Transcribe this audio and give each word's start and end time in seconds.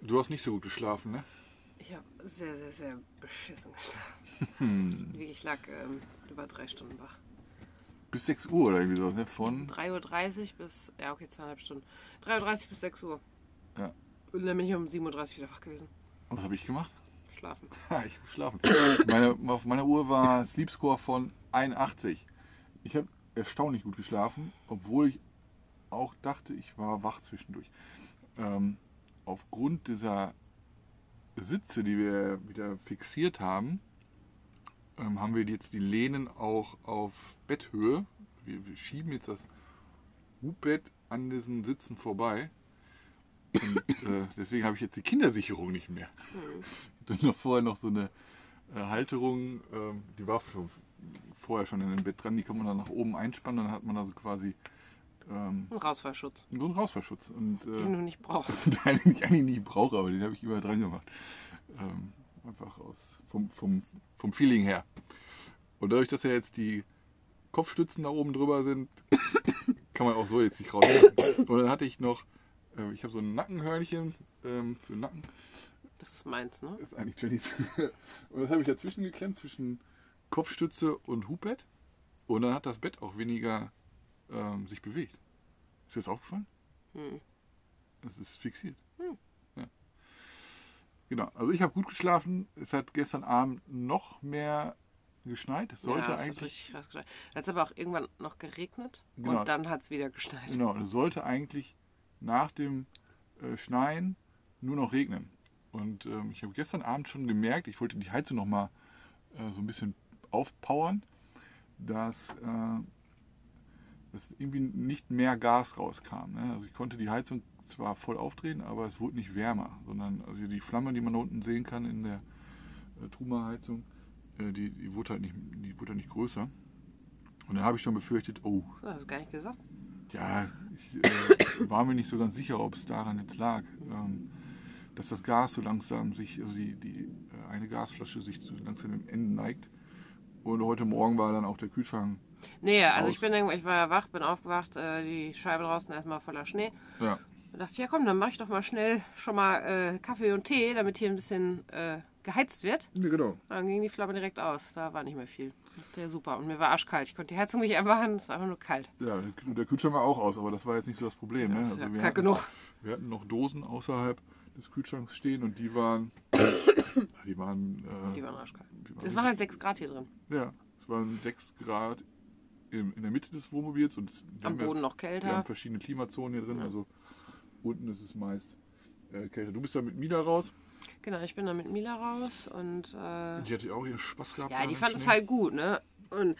Du 0.00 0.18
hast 0.18 0.30
nicht 0.30 0.42
so 0.42 0.52
gut 0.52 0.62
geschlafen, 0.62 1.12
ne? 1.12 1.22
Ich 1.78 1.92
habe 1.92 2.04
sehr, 2.24 2.56
sehr, 2.56 2.72
sehr 2.72 2.98
beschissen 3.20 3.70
geschlafen. 3.74 5.12
Wie 5.14 5.24
Ich 5.24 5.42
lag 5.42 5.58
ähm, 5.68 6.00
über 6.30 6.46
drei 6.46 6.66
Stunden 6.68 6.98
wach. 7.00 7.18
Bis 8.10 8.24
6 8.24 8.46
Uhr 8.46 8.68
oder 8.68 8.78
irgendwie 8.78 8.96
so, 8.96 9.10
ne? 9.10 9.26
Von. 9.26 9.66
3.30 9.66 10.38
Uhr 10.40 10.46
bis, 10.56 10.90
ja 10.98 11.12
okay, 11.12 11.28
zweieinhalb 11.28 11.60
Stunden. 11.60 11.84
3.30 12.24 12.62
Uhr 12.62 12.68
bis 12.70 12.80
6 12.80 13.02
Uhr. 13.02 13.20
Ja. 13.76 13.92
Und 14.32 14.46
dann 14.46 14.56
bin 14.56 14.66
ich 14.66 14.74
um 14.74 14.86
7.30 14.86 15.02
Uhr 15.02 15.36
wieder 15.36 15.50
wach 15.50 15.60
gewesen. 15.60 15.86
Was 16.30 16.42
habe 16.42 16.54
ich 16.54 16.64
gemacht? 16.64 16.90
Schlafen. 17.38 17.68
Ich 18.06 18.16
habe 18.16 18.24
geschlafen. 18.24 18.60
Meine, 19.06 19.36
auf 19.48 19.66
meiner 19.66 19.84
Uhr 19.84 20.08
war 20.08 20.46
Sleep 20.46 20.70
Score 20.70 20.96
von 20.96 21.30
81. 21.52 22.24
Ich 22.84 22.96
habe 22.96 23.06
erstaunlich 23.34 23.82
gut 23.82 23.98
geschlafen, 23.98 24.54
obwohl 24.66 25.08
ich 25.08 25.20
auch 25.96 26.14
dachte, 26.22 26.54
ich 26.54 26.76
war 26.78 27.02
wach 27.02 27.20
zwischendurch. 27.20 27.70
Ähm, 28.38 28.76
aufgrund 29.24 29.88
dieser 29.88 30.34
Sitze, 31.36 31.84
die 31.84 31.98
wir 31.98 32.40
wieder 32.48 32.78
fixiert 32.84 33.40
haben, 33.40 33.80
ähm, 34.98 35.20
haben 35.20 35.34
wir 35.34 35.44
jetzt 35.44 35.72
die 35.72 35.78
Lehnen 35.78 36.28
auch 36.28 36.78
auf 36.84 37.36
Betthöhe. 37.46 38.06
Wir, 38.44 38.66
wir 38.66 38.76
schieben 38.76 39.12
jetzt 39.12 39.28
das 39.28 39.46
Hubbett 40.42 40.90
an 41.08 41.30
diesen 41.30 41.64
Sitzen 41.64 41.96
vorbei. 41.96 42.50
Und 43.52 43.76
äh, 44.04 44.26
deswegen 44.36 44.64
habe 44.64 44.76
ich 44.76 44.82
jetzt 44.82 44.96
die 44.96 45.02
Kindersicherung 45.02 45.72
nicht 45.72 45.88
mehr. 45.88 46.08
Dann 47.06 47.18
noch 47.22 47.36
vorher 47.36 47.62
noch 47.62 47.76
so 47.76 47.88
eine 47.88 48.10
äh, 48.74 48.80
Halterung, 48.80 49.60
ähm, 49.72 50.02
die 50.18 50.26
war 50.26 50.40
vorher 51.34 51.66
schon 51.66 51.80
in 51.80 51.94
dem 51.94 52.04
Bett 52.04 52.22
dran, 52.22 52.36
die 52.36 52.42
kann 52.42 52.56
man 52.56 52.66
dann 52.66 52.78
nach 52.78 52.88
oben 52.90 53.16
einspannen, 53.16 53.64
dann 53.64 53.72
hat 53.72 53.84
man 53.84 53.96
also 53.96 54.12
quasi 54.12 54.54
ähm, 55.30 55.66
Ein 55.70 55.76
Rausfallschutz, 55.78 56.46
einen 56.50 56.72
Rausfallschutz. 56.72 57.30
Und, 57.30 57.64
äh, 57.66 57.82
den 57.82 57.92
du 57.92 57.98
nicht 57.98 58.22
brauchst. 58.22 58.66
den 58.84 59.00
ich 59.04 59.24
eigentlich 59.24 59.42
nie 59.42 59.60
brauche, 59.60 59.98
aber 59.98 60.10
den 60.10 60.22
habe 60.22 60.34
ich 60.34 60.42
immer 60.42 60.60
dran 60.60 60.80
gemacht. 60.80 61.06
Ähm, 61.78 62.12
einfach 62.44 62.78
aus, 62.78 62.96
vom, 63.28 63.50
vom, 63.50 63.82
vom 64.18 64.32
Feeling 64.32 64.62
her. 64.62 64.84
Und 65.80 65.90
dadurch, 65.90 66.08
dass 66.08 66.22
ja 66.22 66.30
jetzt 66.30 66.56
die 66.56 66.84
Kopfstützen 67.52 68.04
da 68.04 68.10
oben 68.10 68.32
drüber 68.32 68.62
sind, 68.62 68.88
kann 69.94 70.06
man 70.06 70.16
auch 70.16 70.26
so 70.26 70.40
jetzt 70.40 70.60
nicht 70.60 70.72
raus. 70.72 70.86
Und 71.46 71.58
dann 71.58 71.68
hatte 71.68 71.84
ich 71.84 72.00
noch, 72.00 72.24
äh, 72.76 72.92
ich 72.92 73.02
habe 73.02 73.12
so 73.12 73.18
ein 73.18 73.34
Nackenhörnchen 73.34 74.14
ähm, 74.44 74.76
für 74.76 74.92
den 74.92 75.00
Nacken. 75.00 75.22
Das 75.98 76.12
ist 76.12 76.26
meins, 76.26 76.62
ne? 76.62 76.76
Das 76.80 76.92
ist 76.92 76.98
eigentlich 76.98 77.20
Jennys. 77.20 77.54
Und 78.30 78.42
das 78.42 78.50
habe 78.50 78.60
ich 78.60 78.66
dazwischen 78.66 79.02
geklemmt, 79.02 79.38
zwischen 79.38 79.80
Kopfstütze 80.28 80.98
und 80.98 81.28
Hubbett. 81.28 81.64
Und 82.26 82.42
dann 82.42 82.52
hat 82.52 82.66
das 82.66 82.78
Bett 82.78 83.00
auch 83.00 83.16
weniger 83.16 83.72
ähm, 84.30 84.66
sich 84.66 84.82
bewegt. 84.82 85.18
Ist 85.86 85.96
dir 85.96 86.00
das 86.00 86.08
aufgefallen? 86.08 86.46
Hm. 86.94 87.20
Es 88.06 88.18
ist 88.18 88.36
fixiert. 88.36 88.76
Hm. 88.98 89.18
Ja. 89.56 89.64
Genau, 91.08 91.30
also 91.34 91.52
ich 91.52 91.62
habe 91.62 91.72
gut 91.72 91.86
geschlafen. 91.88 92.48
Es 92.56 92.72
hat 92.72 92.94
gestern 92.94 93.24
Abend 93.24 93.62
noch 93.68 94.22
mehr 94.22 94.76
geschneit. 95.24 95.72
Es 95.72 95.82
sollte 95.82 96.06
ja, 96.06 96.08
hat 96.14 96.20
eigentlich. 96.20 96.42
richtig 96.42 96.72
krass 96.72 96.86
geschneit. 96.86 97.06
Dann 97.32 97.38
hat 97.40 97.44
es 97.44 97.48
aber 97.48 97.62
auch 97.64 97.72
irgendwann 97.74 98.08
noch 98.18 98.38
geregnet 98.38 99.02
Genau. 99.16 99.40
und 99.40 99.48
dann 99.48 99.68
hat 99.68 99.82
es 99.82 99.90
wieder 99.90 100.10
geschneit. 100.10 100.48
Genau, 100.48 100.76
es 100.76 100.90
sollte 100.90 101.24
eigentlich 101.24 101.76
nach 102.20 102.50
dem 102.50 102.86
äh, 103.42 103.56
Schneien 103.56 104.16
nur 104.60 104.76
noch 104.76 104.92
regnen. 104.92 105.30
Und 105.72 106.06
ähm, 106.06 106.30
ich 106.30 106.42
habe 106.42 106.52
gestern 106.54 106.82
Abend 106.82 107.08
schon 107.08 107.26
gemerkt, 107.26 107.68
ich 107.68 107.80
wollte 107.80 107.98
die 107.98 108.10
Heizung 108.10 108.38
noch 108.38 108.46
mal 108.46 108.70
äh, 109.34 109.50
so 109.50 109.60
ein 109.60 109.66
bisschen 109.66 109.94
aufpowern, 110.30 111.04
dass, 111.78 112.30
äh, 112.30 112.80
dass 114.16 114.34
irgendwie 114.38 114.60
nicht 114.60 115.10
mehr 115.10 115.36
Gas 115.36 115.76
rauskam. 115.76 116.32
Ne? 116.32 116.52
Also 116.54 116.64
ich 116.64 116.72
konnte 116.72 116.96
die 116.96 117.10
Heizung 117.10 117.42
zwar 117.66 117.94
voll 117.94 118.16
aufdrehen, 118.16 118.62
aber 118.62 118.86
es 118.86 118.98
wurde 118.98 119.16
nicht 119.16 119.34
wärmer, 119.34 119.78
sondern 119.84 120.22
also 120.26 120.46
die 120.46 120.60
Flamme, 120.60 120.94
die 120.94 121.02
man 121.02 121.12
da 121.12 121.18
unten 121.18 121.42
sehen 121.42 121.64
kann 121.64 121.84
in 121.84 122.02
der 122.02 122.22
äh, 123.02 123.08
Truma-Heizung, 123.10 123.84
äh, 124.38 124.52
die, 124.52 124.70
die, 124.70 124.94
wurde 124.94 125.10
halt 125.10 125.20
nicht, 125.20 125.34
die 125.36 125.78
wurde 125.78 125.90
halt 125.90 125.98
nicht 125.98 126.08
größer. 126.08 126.48
Und 127.48 127.54
dann 127.54 127.62
habe 127.62 127.76
ich 127.76 127.82
schon 127.82 127.92
befürchtet, 127.92 128.40
oh, 128.42 128.64
Das 128.80 128.94
hast 128.94 129.02
du 129.02 129.06
gar 129.06 129.18
nicht 129.18 129.32
gesagt. 129.32 129.62
ja, 130.12 130.48
ich 130.74 130.94
äh, 131.60 131.68
war 131.68 131.84
mir 131.84 131.94
nicht 131.94 132.08
so 132.08 132.16
ganz 132.16 132.36
sicher, 132.36 132.58
ob 132.58 132.74
es 132.74 132.86
daran 132.86 133.18
jetzt 133.18 133.36
lag, 133.36 133.64
ähm, 133.90 134.30
dass 134.94 135.10
das 135.10 135.22
Gas 135.22 135.52
so 135.52 135.60
langsam 135.60 136.14
sich, 136.14 136.40
also 136.40 136.54
die, 136.54 136.74
die 136.74 137.00
äh, 137.00 137.50
eine 137.50 137.68
Gasflasche 137.68 138.22
sich 138.22 138.40
so 138.40 138.54
langsam 138.64 138.92
dem 138.92 139.08
Ende 139.08 139.34
neigt. 139.34 139.68
Und 140.42 140.62
heute 140.62 140.86
Morgen 140.86 141.18
war 141.18 141.32
dann 141.32 141.44
auch 141.44 141.58
der 141.58 141.68
Kühlschrank. 141.68 142.18
Nee, 142.60 142.84
also 142.84 143.08
Aus. 143.08 143.14
ich 143.14 143.20
bin 143.20 143.32
ich 143.50 143.64
war 143.64 143.74
ja 143.76 143.90
wach, 143.90 144.08
bin 144.08 144.22
aufgewacht, 144.22 144.76
äh, 144.76 145.02
die 145.04 145.34
Scheibe 145.34 145.64
draußen 145.64 145.92
erstmal 145.92 146.20
voller 146.20 146.46
Schnee. 146.46 146.72
Ja, 147.00 147.18
Da 147.52 147.58
dachte 147.58 147.72
ich, 147.72 147.78
ja 147.78 147.86
komm, 147.86 148.04
dann 148.06 148.18
mache 148.18 148.30
ich 148.30 148.38
doch 148.38 148.48
mal 148.48 148.62
schnell 148.62 149.02
schon 149.16 149.36
mal 149.36 149.94
äh, 149.94 149.98
Kaffee 149.98 150.32
und 150.32 150.44
Tee, 150.44 150.74
damit 150.74 150.98
hier 150.98 151.08
ein 151.10 151.16
bisschen 151.16 151.68
äh, 151.70 151.98
geheizt 152.22 152.64
wird. 152.64 152.88
ja 152.94 153.08
genau. 153.08 153.36
Dann 153.48 153.66
ging 153.68 153.82
die 153.82 153.88
Flamme 153.88 154.12
direkt 154.12 154.38
aus. 154.40 154.62
Da 154.74 154.92
war 154.92 155.04
nicht 155.04 155.16
mehr 155.16 155.28
viel. 155.28 155.52
Ja, 155.94 156.08
super. 156.08 156.38
Und 156.38 156.46
mir 156.48 156.58
war 156.58 156.70
arschkalt. 156.70 157.08
Ich 157.08 157.14
konnte 157.14 157.34
die 157.34 157.38
Heizung 157.40 157.60
nicht 157.60 157.76
anmachen, 157.76 158.16
es 158.16 158.28
war 158.28 158.36
einfach 158.36 158.48
nur 158.48 158.58
kalt. 158.58 158.88
Ja, 158.98 159.18
der- 159.20 159.54
der 159.54 159.64
Kühlschrank 159.66 159.94
war 159.94 160.02
auch 160.02 160.18
aus, 160.18 160.38
aber 160.38 160.50
das 160.50 160.64
war 160.66 160.74
jetzt 160.76 160.86
nicht 160.88 160.98
so 160.98 161.04
das 161.04 161.14
Problem. 161.14 161.52
Ne? 161.52 161.60
Das 161.60 161.72
ist 161.72 161.80
ja 161.80 161.92
wir, 161.92 162.02
hatten, 162.02 162.14
genug. 162.14 162.48
wir 162.82 162.94
hatten 162.94 163.08
noch 163.08 163.24
Dosen 163.26 163.62
außerhalb 163.62 164.18
des 164.56 164.70
Kühlschranks 164.70 165.14
stehen 165.14 165.42
und 165.42 165.58
die 165.58 165.74
waren. 165.74 166.10
die 167.26 167.36
waren. 167.38 167.84
Äh, 168.10 168.14
Die 168.14 168.22
waren 168.22 168.34
arschkalt. 168.34 168.66
Es 169.04 169.14
waren 169.14 169.26
halt 169.26 169.38
6 169.38 169.58
Grad 169.58 169.78
hier 169.78 169.88
drin. 169.88 170.06
Ja, 170.30 170.52
es 170.80 170.88
waren 170.88 171.16
6 171.18 171.54
Grad 171.64 171.98
in, 172.70 172.92
der 173.00 173.10
Mitte 173.10 173.30
des 173.30 173.50
Wohnmobils 173.52 173.96
und 173.96 174.10
Am 174.42 174.58
ja- 174.58 174.66
Boden 174.66 174.80
noch 174.80 174.96
Wir 175.00 175.08
haben 175.10 175.20
kälter. 175.20 175.44
verschiedene 175.44 175.78
Klimazonen 175.78 176.32
hier 176.38 176.42
drin, 176.46 176.60
also 176.62 176.86
unten 177.62 177.88
ist 177.88 178.00
es 178.02 178.14
meist 178.14 178.56
äh, 179.12 179.28
kälter. 179.28 179.52
Du 179.52 179.60
bist 179.60 179.74
da 179.74 179.82
mit 179.82 179.96
Mila 179.96 180.20
raus. 180.20 180.52
Genau, 181.02 181.20
ich 181.22 181.34
bin 181.34 181.46
da 181.46 181.54
mit 181.54 181.70
Mila 181.70 181.94
raus 181.94 182.48
und 182.48 182.88
äh, 182.94 183.42
Die 183.42 183.54
hatte 183.54 183.74
auch 183.74 183.86
ihren 183.86 183.98
Spaß 183.98 184.34
gehabt. 184.34 184.52
ja, 184.52 184.66
die 184.66 184.74
fand 184.76 184.94
es 184.96 185.02
Schnee. 185.02 185.10
halt 185.12 185.26
gut, 185.26 185.54
ne? 185.54 185.80
Und 186.10 186.36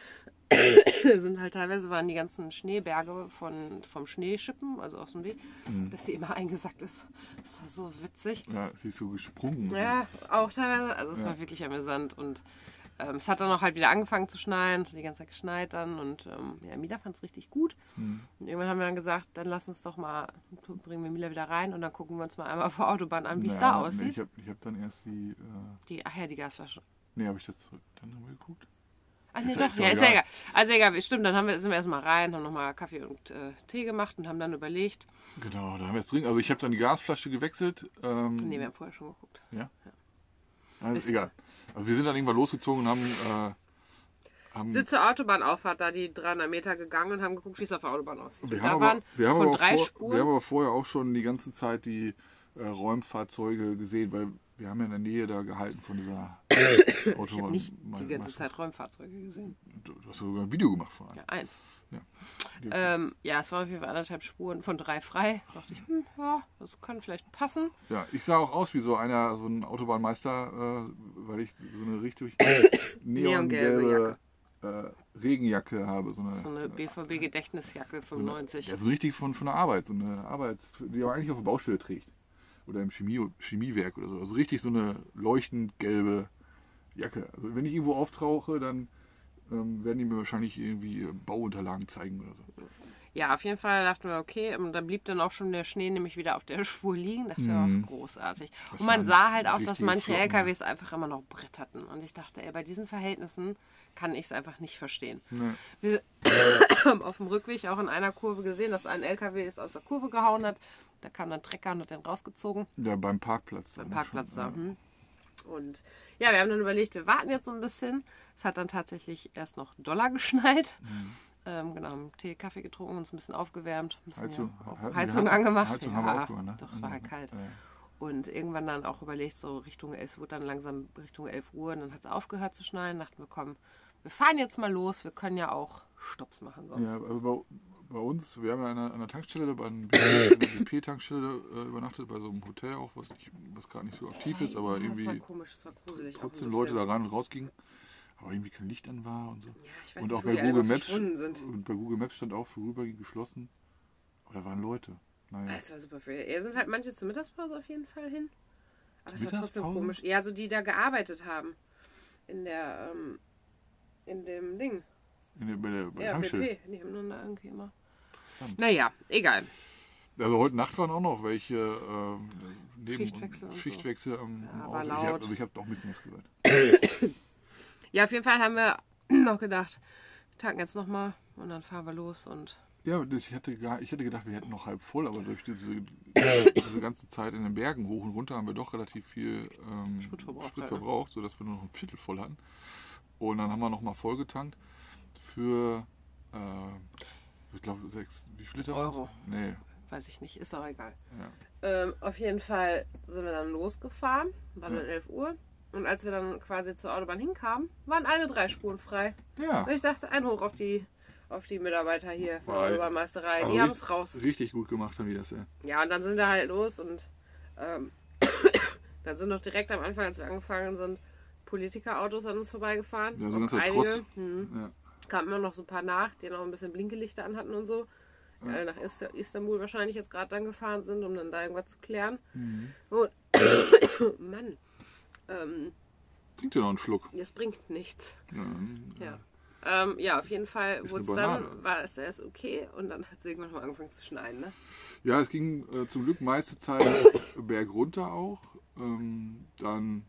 sind 1.02 1.40
halt 1.40 1.54
teilweise 1.54 1.90
waren 1.90 2.06
die 2.06 2.14
ganzen 2.14 2.52
Schneeberge 2.52 3.28
von, 3.30 3.82
vom 3.82 4.06
Schneeschippen, 4.06 4.78
also 4.78 4.98
aus 4.98 5.12
dem 5.12 5.24
Weg, 5.24 5.38
Mhm. 5.68 5.90
dass 5.90 6.06
sie 6.06 6.12
immer 6.12 6.34
eingesackt 6.36 6.82
ist. 6.82 7.06
Das 7.42 7.60
war 7.60 7.68
so 7.68 7.92
witzig. 8.02 8.44
Ja, 8.52 8.70
sie 8.76 8.88
ist 8.88 8.96
so 8.98 9.08
gesprungen. 9.08 9.70
Ja, 9.72 10.06
auch 10.30 10.52
teilweise. 10.52 10.94
Also 10.94 11.12
es 11.12 11.20
Ja. 11.20 11.26
war 11.26 11.38
wirklich 11.40 11.64
amüsant 11.64 12.16
und 12.16 12.42
ähm, 12.98 13.16
es 13.16 13.28
hat 13.28 13.40
dann 13.40 13.50
auch 13.50 13.60
halt 13.60 13.74
wieder 13.74 13.90
angefangen 13.90 14.28
zu 14.28 14.38
schneien, 14.38 14.82
es 14.82 14.88
hat 14.88 14.96
die 14.98 15.02
ganze 15.02 15.18
Zeit 15.18 15.28
geschneit 15.28 15.72
dann 15.72 15.98
und 15.98 16.26
ähm, 16.26 16.58
ja, 16.68 16.76
Mila 16.76 16.98
fand 16.98 17.16
es 17.16 17.22
richtig 17.22 17.50
gut. 17.50 17.76
Mhm. 17.96 18.20
Und 18.38 18.48
irgendwann 18.48 18.68
haben 18.68 18.78
wir 18.78 18.86
dann 18.86 18.94
gesagt, 18.96 19.28
dann 19.34 19.46
lass 19.46 19.68
uns 19.68 19.82
doch 19.82 19.96
mal, 19.96 20.28
bringen 20.84 21.04
wir 21.04 21.10
Mila 21.10 21.30
wieder 21.30 21.48
rein 21.48 21.74
und 21.74 21.80
dann 21.80 21.92
gucken 21.92 22.16
wir 22.16 22.24
uns 22.24 22.36
mal 22.36 22.46
einmal 22.46 22.70
vor 22.70 22.88
Autobahn 22.90 23.26
an, 23.26 23.42
wie 23.42 23.48
es 23.48 23.54
Ja, 23.54 23.60
da 23.60 23.80
Nee, 23.80 23.86
aussieht. 23.88 24.08
ich 24.12 24.18
habe 24.18 24.30
ich 24.36 24.48
hab 24.48 24.60
dann 24.60 24.80
erst 24.82 25.04
die. 25.04 25.30
Äh, 25.30 25.34
Die, 25.88 26.04
ach 26.06 26.16
ja, 26.16 26.26
die 26.26 26.36
Gasflasche. 26.36 26.82
nee, 27.14 27.26
habe 27.26 27.38
ich 27.38 27.46
das 27.46 27.56
dann 28.00 28.10
nochmal 28.10 28.30
geguckt? 28.32 28.66
Ach 29.38 29.42
nee, 29.42 29.50
Ist 29.52 29.60
ja- 29.60 29.68
doch, 29.68 29.76
ja, 29.76 29.88
ist 29.90 30.00
ja 30.00 30.08
egal. 30.12 30.24
Also 30.54 30.72
egal, 30.72 31.02
stimmt, 31.02 31.26
dann 31.26 31.34
haben 31.36 31.46
wir, 31.46 31.60
sind 31.60 31.70
wir 31.70 31.76
erstmal 31.76 32.00
rein, 32.00 32.34
haben 32.34 32.42
nochmal 32.42 32.72
Kaffee 32.72 33.02
und 33.04 33.30
äh, 33.32 33.52
Tee 33.66 33.84
gemacht 33.84 34.16
und 34.18 34.26
haben 34.26 34.40
dann 34.40 34.54
überlegt. 34.54 35.06
Genau, 35.42 35.76
da 35.76 35.84
haben 35.84 35.92
wir 35.92 36.00
jetzt 36.00 36.10
drin. 36.10 36.24
Also 36.24 36.38
ich 36.38 36.48
habe 36.50 36.58
dann 36.58 36.70
die 36.70 36.78
Gasflasche 36.78 37.28
gewechselt. 37.28 37.90
Ähm, 38.02 38.36
Nee, 38.48 38.58
wir 38.58 38.64
haben 38.64 38.72
vorher 38.72 38.94
schon 38.94 39.08
geguckt. 39.08 39.38
Also 40.80 41.08
egal. 41.08 41.30
Also 41.74 41.86
wir 41.86 41.94
sind 41.94 42.04
dann 42.04 42.14
irgendwann 42.14 42.36
losgezogen 42.36 42.82
und 42.82 42.88
haben. 42.88 43.04
Äh, 43.04 43.54
haben 44.58 44.86
zur 44.86 45.06
Autobahnauffahrt 45.10 45.80
da 45.80 45.90
die 45.90 46.12
300 46.12 46.48
Meter 46.48 46.76
gegangen 46.76 47.12
und 47.12 47.22
haben 47.22 47.36
geguckt, 47.36 47.58
wie 47.58 47.64
es 47.64 47.72
auf 47.72 47.82
der 47.82 47.90
Autobahn 47.90 48.18
aussieht. 48.20 48.50
Wir 48.50 48.58
Und 48.58 48.64
haben, 48.64 48.82
aber, 48.82 49.02
haben 49.28 49.58
vor, 49.58 50.10
wir 50.12 50.20
haben 50.20 50.28
aber 50.28 50.40
vorher 50.40 50.72
auch 50.72 50.86
schon 50.86 51.12
die 51.12 51.22
ganze 51.22 51.52
Zeit 51.52 51.84
die 51.84 52.14
äh, 52.54 52.66
Räumfahrzeuge 52.66 53.76
gesehen, 53.76 54.12
weil 54.12 54.28
wir 54.56 54.70
haben 54.70 54.78
ja 54.78 54.86
in 54.86 54.90
der 54.90 54.98
Nähe 54.98 55.26
da 55.26 55.42
gehalten 55.42 55.80
von 55.80 55.98
dieser 55.98 56.38
ich 56.56 57.16
habe 57.16 57.50
nicht 57.50 57.72
die 57.72 57.88
Meister- 57.88 58.06
ganze 58.06 58.34
Zeit 58.34 58.58
Räumfahrzeuge 58.58 59.22
gesehen. 59.22 59.56
Du 59.84 59.92
du 59.94 60.08
hast 60.08 60.18
sogar 60.18 60.42
ein 60.44 60.52
Video 60.52 60.70
gemacht 60.70 60.92
vor 60.92 61.08
allem. 61.08 61.18
Ja, 61.18 61.24
eins. 61.28 61.50
Ja. 61.92 62.00
Ähm, 62.72 63.14
ja, 63.22 63.40
es 63.40 63.52
war 63.52 63.62
auf 63.62 63.68
jeden 63.68 63.78
Fall 63.80 63.90
anderthalb 63.90 64.22
Spuren 64.24 64.62
von 64.62 64.76
drei 64.76 65.00
frei. 65.00 65.42
Da 65.48 65.60
dachte 65.60 65.72
ich, 65.74 65.86
hm, 65.86 66.04
ja, 66.18 66.42
das 66.58 66.80
kann 66.80 67.00
vielleicht 67.00 67.30
passen. 67.30 67.70
Ja, 67.88 68.06
ich 68.10 68.24
sah 68.24 68.38
auch 68.38 68.50
aus 68.52 68.74
wie 68.74 68.80
so 68.80 68.96
einer, 68.96 69.36
so 69.36 69.46
ein 69.46 69.62
Autobahnmeister, 69.62 70.86
äh, 70.88 70.90
weil 71.28 71.40
ich 71.40 71.54
so 71.54 71.84
eine 71.84 72.02
richtig 72.02 72.36
Neongelbe 73.04 73.82
neongelbe 73.82 74.18
äh, 74.62 75.18
Regenjacke 75.18 75.86
habe. 75.86 76.12
So 76.12 76.22
eine, 76.22 76.40
So 76.42 76.48
eine 76.48 76.68
BVB-Gedächtnisjacke 76.68 78.02
95. 78.02 78.66
ja, 78.68 78.76
so 78.76 78.88
richtig 78.88 79.14
von, 79.14 79.34
von 79.34 79.46
der 79.46 79.54
Arbeit. 79.54 79.86
So 79.86 79.92
eine 79.94 80.24
Arbeit, 80.24 80.58
die 80.80 80.98
man 81.00 81.10
eigentlich 81.14 81.30
auf 81.30 81.36
der 81.38 81.44
Baustelle 81.44 81.78
trägt. 81.78 82.10
Oder 82.66 82.82
im 82.82 82.90
Chemie, 82.90 83.20
Chemiewerk 83.38 83.96
oder 83.96 84.08
so. 84.08 84.18
Also 84.18 84.34
richtig 84.34 84.60
so 84.60 84.70
eine 84.70 84.96
leuchtend 85.14 85.78
gelbe 85.78 86.28
Jacke. 86.96 87.28
Also 87.36 87.54
wenn 87.54 87.64
ich 87.66 87.72
irgendwo 87.72 87.94
auftauche, 87.94 88.58
dann 88.60 88.88
ähm, 89.52 89.84
werden 89.84 89.98
die 89.98 90.04
mir 90.04 90.16
wahrscheinlich 90.16 90.58
irgendwie 90.58 91.02
äh, 91.02 91.12
Bauunterlagen 91.12 91.88
zeigen 91.88 92.20
oder 92.20 92.34
so. 92.34 92.42
Ja, 93.14 93.32
auf 93.32 93.44
jeden 93.44 93.56
Fall 93.56 93.84
dachten 93.84 94.08
wir, 94.08 94.18
okay, 94.18 94.56
und 94.56 94.74
da 94.74 94.82
blieb 94.82 95.04
dann 95.06 95.22
auch 95.22 95.32
schon 95.32 95.50
der 95.50 95.64
Schnee 95.64 95.88
nämlich 95.88 96.18
wieder 96.18 96.36
auf 96.36 96.44
der 96.44 96.64
Spur 96.64 96.94
liegen. 96.96 97.28
Dachte 97.28 97.42
Mhm. 97.42 97.84
auch 97.84 97.88
großartig. 97.88 98.50
Das 98.72 98.80
und 98.80 98.86
man 98.86 99.04
sah 99.04 99.32
halt 99.32 99.46
auch, 99.46 99.60
dass 99.60 99.80
manche 99.80 100.12
Flocken. 100.12 100.22
LKWs 100.22 100.60
einfach 100.62 100.92
immer 100.92 101.06
noch 101.08 101.22
Brett 101.28 101.58
hatten. 101.58 101.84
Und 101.84 102.02
ich 102.04 102.12
dachte, 102.12 102.42
ey, 102.42 102.52
bei 102.52 102.62
diesen 102.62 102.86
Verhältnissen 102.86 103.56
kann 103.94 104.14
ich 104.14 104.26
es 104.26 104.32
einfach 104.32 104.60
nicht 104.60 104.76
verstehen. 104.76 105.22
Ne. 105.30 105.54
Wir 105.80 106.02
haben 106.84 107.00
auf 107.02 107.16
dem 107.16 107.28
Rückweg 107.28 107.64
auch 107.66 107.78
in 107.78 107.88
einer 107.88 108.12
Kurve 108.12 108.42
gesehen, 108.42 108.70
dass 108.70 108.84
ein 108.84 109.02
LKW 109.02 109.46
es 109.46 109.58
aus 109.58 109.72
der 109.72 109.80
Kurve 109.82 110.10
gehauen 110.10 110.44
hat. 110.44 110.58
Da 111.00 111.08
kam 111.08 111.30
dann 111.30 111.42
Trecker 111.42 111.72
und 111.72 111.80
hat 111.80 111.90
den 111.90 112.00
rausgezogen. 112.00 112.66
Ja, 112.76 112.96
beim 112.96 113.18
Parkplatz. 113.18 113.74
Beim 113.76 113.86
dann 113.86 113.94
Parkplatz 113.94 114.30
schon, 114.30 114.36
da. 114.36 114.48
ja. 114.48 114.54
Hm. 114.54 114.76
Und 115.44 115.78
ja, 116.18 116.32
wir 116.32 116.40
haben 116.40 116.48
dann 116.50 116.60
überlegt, 116.60 116.94
wir 116.94 117.06
warten 117.06 117.30
jetzt 117.30 117.44
so 117.44 117.50
ein 117.52 117.60
bisschen. 117.60 118.04
Es 118.36 118.44
hat 118.44 118.56
dann 118.56 118.68
tatsächlich 118.68 119.30
erst 119.34 119.56
noch 119.56 119.74
Dollar 119.78 120.10
geschneit. 120.10 120.74
Mhm. 120.82 121.12
Ähm, 121.48 121.74
genau, 121.74 121.90
haben 121.90 122.12
Tee, 122.18 122.34
Kaffee 122.34 122.62
getrunken, 122.62 122.96
uns 122.98 123.12
ein 123.12 123.16
bisschen 123.16 123.34
aufgewärmt. 123.34 123.98
Heizung, 124.16 124.52
ja, 124.64 124.72
auch 124.72 124.78
Heizung- 124.80 124.94
Heizung 124.96 125.28
angemacht. 125.28 125.70
Heizung 125.70 125.92
ja, 125.92 125.96
haben 125.98 126.06
wir 126.06 126.22
aufgemacht, 126.22 126.44
ne? 126.46 126.56
Doch, 126.58 126.72
es 126.74 126.82
war 126.82 126.90
halt 126.90 127.04
kalt. 127.04 127.30
Ja. 127.32 127.38
Und 127.98 128.28
irgendwann 128.28 128.66
dann 128.66 128.84
auch 128.84 129.00
überlegt, 129.00 129.36
so 129.38 129.58
Richtung 129.58 129.94
11 129.94 130.18
Uhr, 130.18 130.26
dann 130.26 130.42
langsam 130.42 130.88
Richtung 130.98 131.28
11 131.28 131.46
Uhr. 131.54 131.72
Und 131.72 131.80
dann 131.80 131.92
hat 131.92 132.00
es 132.00 132.06
aufgehört 132.06 132.54
zu 132.54 132.64
schneien. 132.64 132.98
Dachten 132.98 133.22
wir, 133.22 133.26
komm, 133.28 133.56
wir 134.02 134.10
fahren 134.10 134.38
jetzt 134.38 134.58
mal 134.58 134.72
los. 134.72 135.04
Wir 135.04 135.10
können 135.10 135.36
ja 135.36 135.52
auch 135.52 135.82
Stops 136.12 136.40
machen 136.40 136.68
sonst. 136.68 136.86
Ja, 136.88 136.94
also 137.00 137.20
bei, 137.20 137.56
bei 137.94 137.98
uns, 137.98 138.40
wir 138.42 138.52
haben 138.52 138.62
ja 138.62 138.70
an 138.70 138.78
einer, 138.78 138.86
an 138.88 138.92
einer 138.94 139.08
Tankstelle, 139.08 139.54
bei 139.54 139.66
einer 139.66 139.86
BP-Tankstelle 140.36 141.42
äh, 141.54 141.62
übernachtet, 141.62 142.08
bei 142.08 142.18
so 142.20 142.28
einem 142.30 142.44
Hotel 142.46 142.74
auch, 142.74 142.90
was, 142.94 143.10
nicht- 143.10 143.30
was 143.54 143.68
gerade 143.68 143.86
nicht 143.86 143.98
so 143.98 144.08
aktiv 144.08 144.40
ist, 144.40 144.56
aber 144.56 144.78
Ja, 144.78 144.88
Das 144.88 144.88
war 144.88 144.98
irgendwie 144.98 145.18
komisch, 145.18 145.56
das 145.62 145.74
trotzdem. 146.14 146.50
Leute 146.50 146.74
da 146.74 146.84
rein 146.84 147.02
und 147.02 147.08
raus 147.12 147.28
gingen. 147.30 147.50
Aber 148.18 148.32
irgendwie 148.32 148.50
kein 148.50 148.68
Licht 148.68 148.88
an 148.88 149.04
war 149.04 149.30
und 149.30 149.42
so. 149.42 149.48
Ja, 149.48 149.54
ich 149.84 149.94
weiß 149.94 150.02
und 150.02 150.08
nicht, 150.10 150.18
auch 150.18 150.22
bei 150.22 150.36
Google 150.36 150.62
Maps 150.62 150.84
verschwunden 150.84 151.16
sind. 151.18 151.42
und 151.42 151.64
bei 151.64 151.74
Google 151.74 151.98
Maps 151.98 152.16
stand 152.16 152.32
auch 152.32 152.46
vorübergehend 152.46 152.98
geschlossen. 152.98 153.48
Aber 154.24 154.34
da 154.34 154.44
waren 154.46 154.62
Leute. 154.62 154.96
Naja. 155.30 155.56
Es 155.58 155.70
war 155.70 155.78
super 155.80 156.00
viel. 156.00 156.24
Ja, 156.28 156.40
sind 156.42 156.56
halt 156.56 156.68
manche 156.68 156.94
zur 156.94 157.08
Mittagspause 157.08 157.56
auf 157.58 157.66
jeden 157.68 157.86
Fall 157.86 158.08
hin. 158.08 158.30
Aber 159.04 159.14
es 159.16 159.24
war 159.24 159.32
trotzdem 159.32 159.64
komisch. 159.64 160.02
Ja, 160.02 160.22
so 160.22 160.30
die 160.32 160.48
da 160.48 160.62
gearbeitet 160.62 161.26
haben. 161.26 161.54
In 162.26 162.44
der, 162.44 162.90
ähm, 162.92 163.18
in 164.06 164.24
dem 164.24 164.58
Ding. 164.58 164.82
In 165.40 165.48
der, 165.48 165.56
bei 165.56 165.70
der, 165.70 165.84
bei 165.84 165.98
der 165.98 166.04
Ja, 166.06 166.12
Tankstelle. 166.12 166.46
BP. 166.46 166.58
Die 166.72 166.80
haben 166.80 166.94
dann 166.94 167.10
da 167.10 167.22
irgendwie 167.22 167.48
immer. 167.48 167.72
Naja, 168.56 168.92
egal. 169.08 169.44
Also 170.18 170.38
heute 170.38 170.56
Nacht 170.56 170.76
waren 170.78 170.90
auch 170.90 171.00
noch 171.00 171.22
welche 171.22 171.56
ähm, 171.56 172.30
neben 172.76 172.96
Schichtwechsel 172.96 173.44
und 173.44 173.52
so. 173.52 173.58
Schichtwechsel 173.58 174.18
am, 174.18 174.44
Ja, 174.44 174.66
Auto. 174.66 174.78
Ich 174.84 174.90
hab, 174.90 175.02
laut. 175.04 175.22
also 175.22 175.32
ich 175.34 175.40
habe 175.40 175.50
doch 175.54 175.64
ein 175.64 175.70
bisschen 175.70 175.90
was 175.90 176.02
gehört. 176.02 176.24
Ja, 177.92 178.04
auf 178.04 178.12
jeden 178.12 178.24
Fall 178.24 178.38
haben 178.38 178.56
wir 178.56 178.76
noch 179.08 179.38
gedacht, 179.38 179.80
wir 180.30 180.38
tanken 180.38 180.60
jetzt 180.60 180.74
nochmal 180.74 181.14
und 181.36 181.48
dann 181.48 181.62
fahren 181.62 181.86
wir 181.86 181.92
los 181.94 182.26
und 182.26 182.58
Ja, 182.84 183.02
ich 183.10 183.32
hatte, 183.32 183.56
gar, 183.56 183.80
ich 183.80 183.92
hätte 183.92 184.04
gedacht, 184.04 184.26
wir 184.26 184.34
hätten 184.34 184.50
noch 184.50 184.66
halb 184.66 184.82
voll, 184.82 185.06
aber 185.06 185.20
durch 185.22 185.44
diese, 185.44 185.82
diese 186.56 186.80
ganze 186.80 187.08
Zeit 187.08 187.32
in 187.32 187.42
den 187.44 187.54
Bergen 187.54 187.88
hoch 187.88 188.02
und 188.02 188.10
runter 188.10 188.34
haben 188.36 188.46
wir 188.46 188.54
doch 188.54 188.72
relativ 188.74 189.06
viel 189.06 189.48
ähm, 189.70 190.00
Sprit 190.02 190.22
verbraucht, 190.22 190.48
Sprit 190.48 190.62
halt, 190.64 190.72
ne? 190.72 190.78
verbraucht, 190.78 191.12
sodass 191.12 191.38
wir 191.40 191.46
nur 191.46 191.56
noch 191.56 191.62
ein 191.62 191.70
Viertel 191.72 191.96
voll 191.96 192.18
hatten. 192.18 192.36
Und 193.18 193.38
dann 193.38 193.50
haben 193.50 193.60
wir 193.60 193.70
nochmal 193.70 193.94
vollgetankt 193.94 194.56
für, 195.18 195.86
äh, 196.32 196.36
ich 197.54 197.62
glaube, 197.62 197.88
sechs, 197.88 198.26
wie 198.36 198.44
viel 198.44 198.60
Liter? 198.60 198.74
Euro. 198.76 199.08
Nee, 199.26 199.54
weiß 199.90 200.08
ich 200.08 200.20
nicht, 200.20 200.36
ist 200.38 200.54
auch 200.54 200.66
egal. 200.66 200.92
ja. 201.18 201.28
Ähm, 201.62 201.94
auf 202.00 202.18
jeden 202.18 202.40
Fall 202.40 202.84
sind 203.06 203.24
wir 203.24 203.32
dann 203.32 203.50
losgefahren, 203.50 204.32
war 204.54 204.68
dann 204.70 204.78
Ja. 204.80 204.84
11 204.92 205.08
Uhr. 205.08 205.34
Und 205.72 205.86
als 205.86 206.04
wir 206.04 206.10
dann 206.10 206.38
quasi 206.40 206.76
zur 206.76 206.94
Autobahn 206.94 207.18
hinkamen, 207.18 207.68
waren 207.86 208.06
alle 208.06 208.26
drei 208.28 208.48
Spuren 208.48 208.78
frei. 208.78 209.14
Ja, 209.38 209.62
Und 209.62 209.70
ich 209.72 209.80
dachte, 209.80 210.10
ein 210.10 210.24
Hoch 210.24 210.40
auf 210.42 210.54
die, 210.54 210.86
auf 211.28 211.46
die 211.46 211.58
Mitarbeiter 211.58 212.10
hier 212.10 212.40
von 212.42 212.54
der 212.54 212.74
Obermeisterei. 212.76 213.44
die 213.50 213.60
haben 213.60 213.70
es 213.72 213.88
raus. 213.90 214.16
richtig 214.22 214.52
gut 214.52 214.68
gemacht 214.68 214.98
haben 214.98 215.08
die 215.08 215.16
das, 215.16 215.30
ja. 215.30 215.44
Ja, 215.64 215.82
und 215.82 215.90
dann 215.90 216.02
sind 216.02 216.16
wir 216.16 216.28
halt 216.28 216.48
los 216.48 216.78
und 216.78 217.02
ähm, 217.58 217.90
dann 219.04 219.16
sind 219.16 219.28
noch 219.28 219.40
direkt 219.40 219.70
am 219.72 219.80
Anfang, 219.80 220.04
als 220.04 220.18
wir 220.18 220.26
angefangen 220.26 220.76
sind, 220.76 220.98
Politikerautos 221.46 222.26
an 222.26 222.36
uns 222.38 222.50
vorbeigefahren. 222.50 223.18
Ja, 223.20 223.30
so 223.30 223.38
ganzer 223.40 223.58
einige. 223.60 224.04
Hm. 224.14 224.48
ja. 224.54 224.70
Kamen 225.08 225.28
immer 225.28 225.38
noch 225.38 225.54
so 225.54 225.62
ein 225.62 225.66
paar 225.66 225.82
nach, 225.82 226.14
die 226.16 226.28
noch 226.28 226.42
ein 226.42 226.50
bisschen 226.50 226.72
Blinkelichter 226.72 227.24
anhatten 227.24 227.54
und 227.54 227.64
so. 227.66 227.86
Die 228.44 228.50
alle 228.50 228.66
nach 228.66 228.76
Ist- 228.76 229.00
Istanbul 229.14 229.58
wahrscheinlich 229.60 229.96
jetzt 229.96 230.10
gerade 230.10 230.28
dann 230.28 230.44
gefahren 230.44 230.82
sind, 230.82 231.02
um 231.02 231.14
dann 231.14 231.32
da 231.32 231.42
irgendwas 231.42 231.66
zu 231.68 231.78
klären. 231.80 232.18
Mhm. 232.34 232.72
Und, 232.90 233.10
Mann, 234.18 234.58
ähm, 235.28 235.72
Trinkt 236.36 236.54
ihr 236.54 236.60
noch 236.60 236.68
einen 236.68 236.78
Schluck? 236.78 237.08
das 237.12 237.32
bringt 237.32 237.70
nichts. 237.70 238.14
Ja, 238.32 238.42
dann, 238.44 238.94
Ja. 239.00 239.18
Ähm, 239.64 239.98
ja, 239.98 240.20
auf 240.20 240.28
jeden 240.28 240.46
Fall 240.46 240.82
Ist 240.84 240.92
wurde 240.92 241.00
es 241.00 241.06
dann, 241.16 241.64
war 241.64 241.82
es 241.82 241.96
erst 241.98 242.22
okay 242.22 242.68
und 242.76 242.88
dann 242.90 243.04
hat 243.04 243.18
es 243.18 243.24
irgendwann 243.24 243.50
mal 243.52 243.62
angefangen 243.62 243.90
zu 243.90 244.04
schneien, 244.04 244.38
ne? 244.40 244.52
Ja, 245.02 245.20
es 245.20 245.28
ging 245.28 245.66
äh, 245.72 245.88
zum 245.88 246.04
Glück 246.04 246.20
meiste 246.20 246.56
Zeit 246.58 246.84
bergunter 247.36 248.12
auch. 248.12 248.38
Ähm, 248.76 249.44
dann 249.58 250.04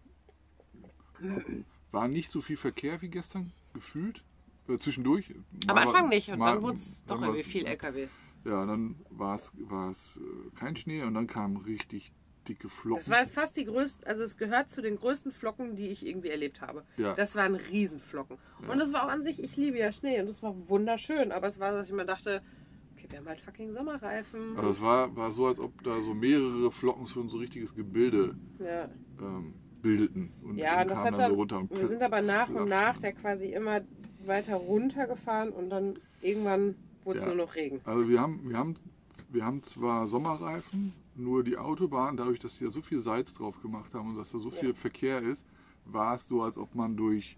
war 1.91 2.07
nicht 2.07 2.29
so 2.29 2.41
viel 2.41 2.57
Verkehr 2.57 3.01
wie 3.01 3.09
gestern, 3.09 3.51
gefühlt. 3.73 4.23
Äh, 4.67 4.77
zwischendurch. 4.77 5.33
Am 5.67 5.77
Anfang 5.77 6.09
nicht 6.09 6.29
und 6.29 6.39
mal- 6.39 6.55
dann 6.55 6.63
wurde 6.63 6.75
es 6.75 7.05
doch 7.05 7.21
irgendwie 7.21 7.43
viel 7.43 7.65
LKW. 7.65 8.07
Ja, 8.43 8.65
dann 8.65 8.95
war 9.09 9.35
es 9.35 9.51
äh, 10.17 10.55
kein 10.55 10.75
Schnee 10.75 11.03
und 11.03 11.13
dann 11.13 11.27
kamen 11.27 11.57
richtig 11.57 12.11
dicke 12.47 12.69
Flocken. 12.69 12.99
Das 13.03 13.09
war 13.09 13.27
fast 13.27 13.57
die 13.57 13.65
größte, 13.65 14.05
also 14.07 14.23
es 14.23 14.37
gehört 14.37 14.69
zu 14.71 14.81
den 14.81 14.97
größten 14.97 15.31
Flocken, 15.31 15.75
die 15.75 15.87
ich 15.89 16.05
irgendwie 16.05 16.29
erlebt 16.29 16.61
habe. 16.61 16.83
Ja. 16.97 17.13
Das 17.13 17.35
waren 17.35 17.55
Riesenflocken. 17.55 18.37
Und 18.67 18.79
das 18.79 18.93
war 18.93 19.05
auch 19.05 19.09
an 19.09 19.21
sich, 19.21 19.41
ich 19.43 19.57
liebe 19.57 19.77
ja 19.77 19.91
Schnee 19.91 20.19
und 20.19 20.29
das 20.29 20.41
war 20.43 20.55
wunderschön, 20.69 21.31
aber 21.31 21.47
es 21.47 21.59
war, 21.59 21.71
dass 21.71 21.87
ich 21.87 21.93
mir 21.93 22.05
dachte, 22.05 22.41
okay, 22.93 23.07
wir 23.09 23.19
haben 23.19 23.27
halt 23.27 23.41
fucking 23.41 23.73
Sommerreifen. 23.73 24.57
also 24.57 24.69
es 24.69 24.81
war, 24.81 25.13
war 25.15 25.31
so, 25.31 25.47
als 25.47 25.59
ob 25.59 25.83
da 25.83 26.01
so 26.01 26.13
mehrere 26.13 26.71
Flocken 26.71 27.05
so 27.05 27.21
ein 27.21 27.29
so 27.29 27.37
richtiges 27.37 27.75
Gebilde 27.75 28.35
Ja, 28.59 28.89
ähm, 29.19 29.53
bildeten. 29.81 30.31
Und, 30.43 30.57
ja 30.57 30.81
und 30.81 30.89
das 30.91 30.99
hat 30.99 31.17
dann 31.19 31.31
so 31.31 31.35
runter. 31.37 31.59
Und 31.59 31.79
wir 31.79 31.87
sind 31.87 32.01
aber 32.01 32.21
nach 32.21 32.49
und 32.49 32.67
nach 32.69 32.97
der 32.97 33.13
quasi 33.13 33.47
immer 33.53 33.81
weiter 34.25 34.55
runtergefahren 34.55 35.51
und 35.51 35.69
dann 35.69 35.99
irgendwann 36.21 36.75
wurde 37.03 37.19
es 37.19 37.25
Ja. 37.25 37.33
nur 37.33 37.45
noch 37.45 37.55
Regen. 37.55 37.81
Also 37.85 38.09
wir 38.09 38.19
haben, 38.19 38.49
wir 38.49 38.57
haben, 38.57 38.75
wir 39.29 39.45
haben 39.45 39.63
zwar 39.63 40.07
Sommerreifen, 40.07 40.93
nur 41.15 41.43
die 41.43 41.57
Autobahn, 41.57 42.17
dadurch, 42.17 42.39
dass 42.39 42.57
sie 42.57 42.65
da 42.65 42.71
so 42.71 42.81
viel 42.81 42.99
Salz 42.99 43.33
drauf 43.33 43.61
gemacht 43.61 43.93
haben 43.93 44.09
und 44.09 44.17
dass 44.17 44.31
da 44.31 44.39
so 44.39 44.51
viel 44.51 44.69
Ja. 44.69 44.75
Verkehr 44.75 45.21
ist, 45.21 45.45
war 45.85 46.15
es 46.15 46.27
so, 46.27 46.41
als 46.41 46.57
ob 46.57 46.75
man 46.75 46.95
durch, 46.97 47.37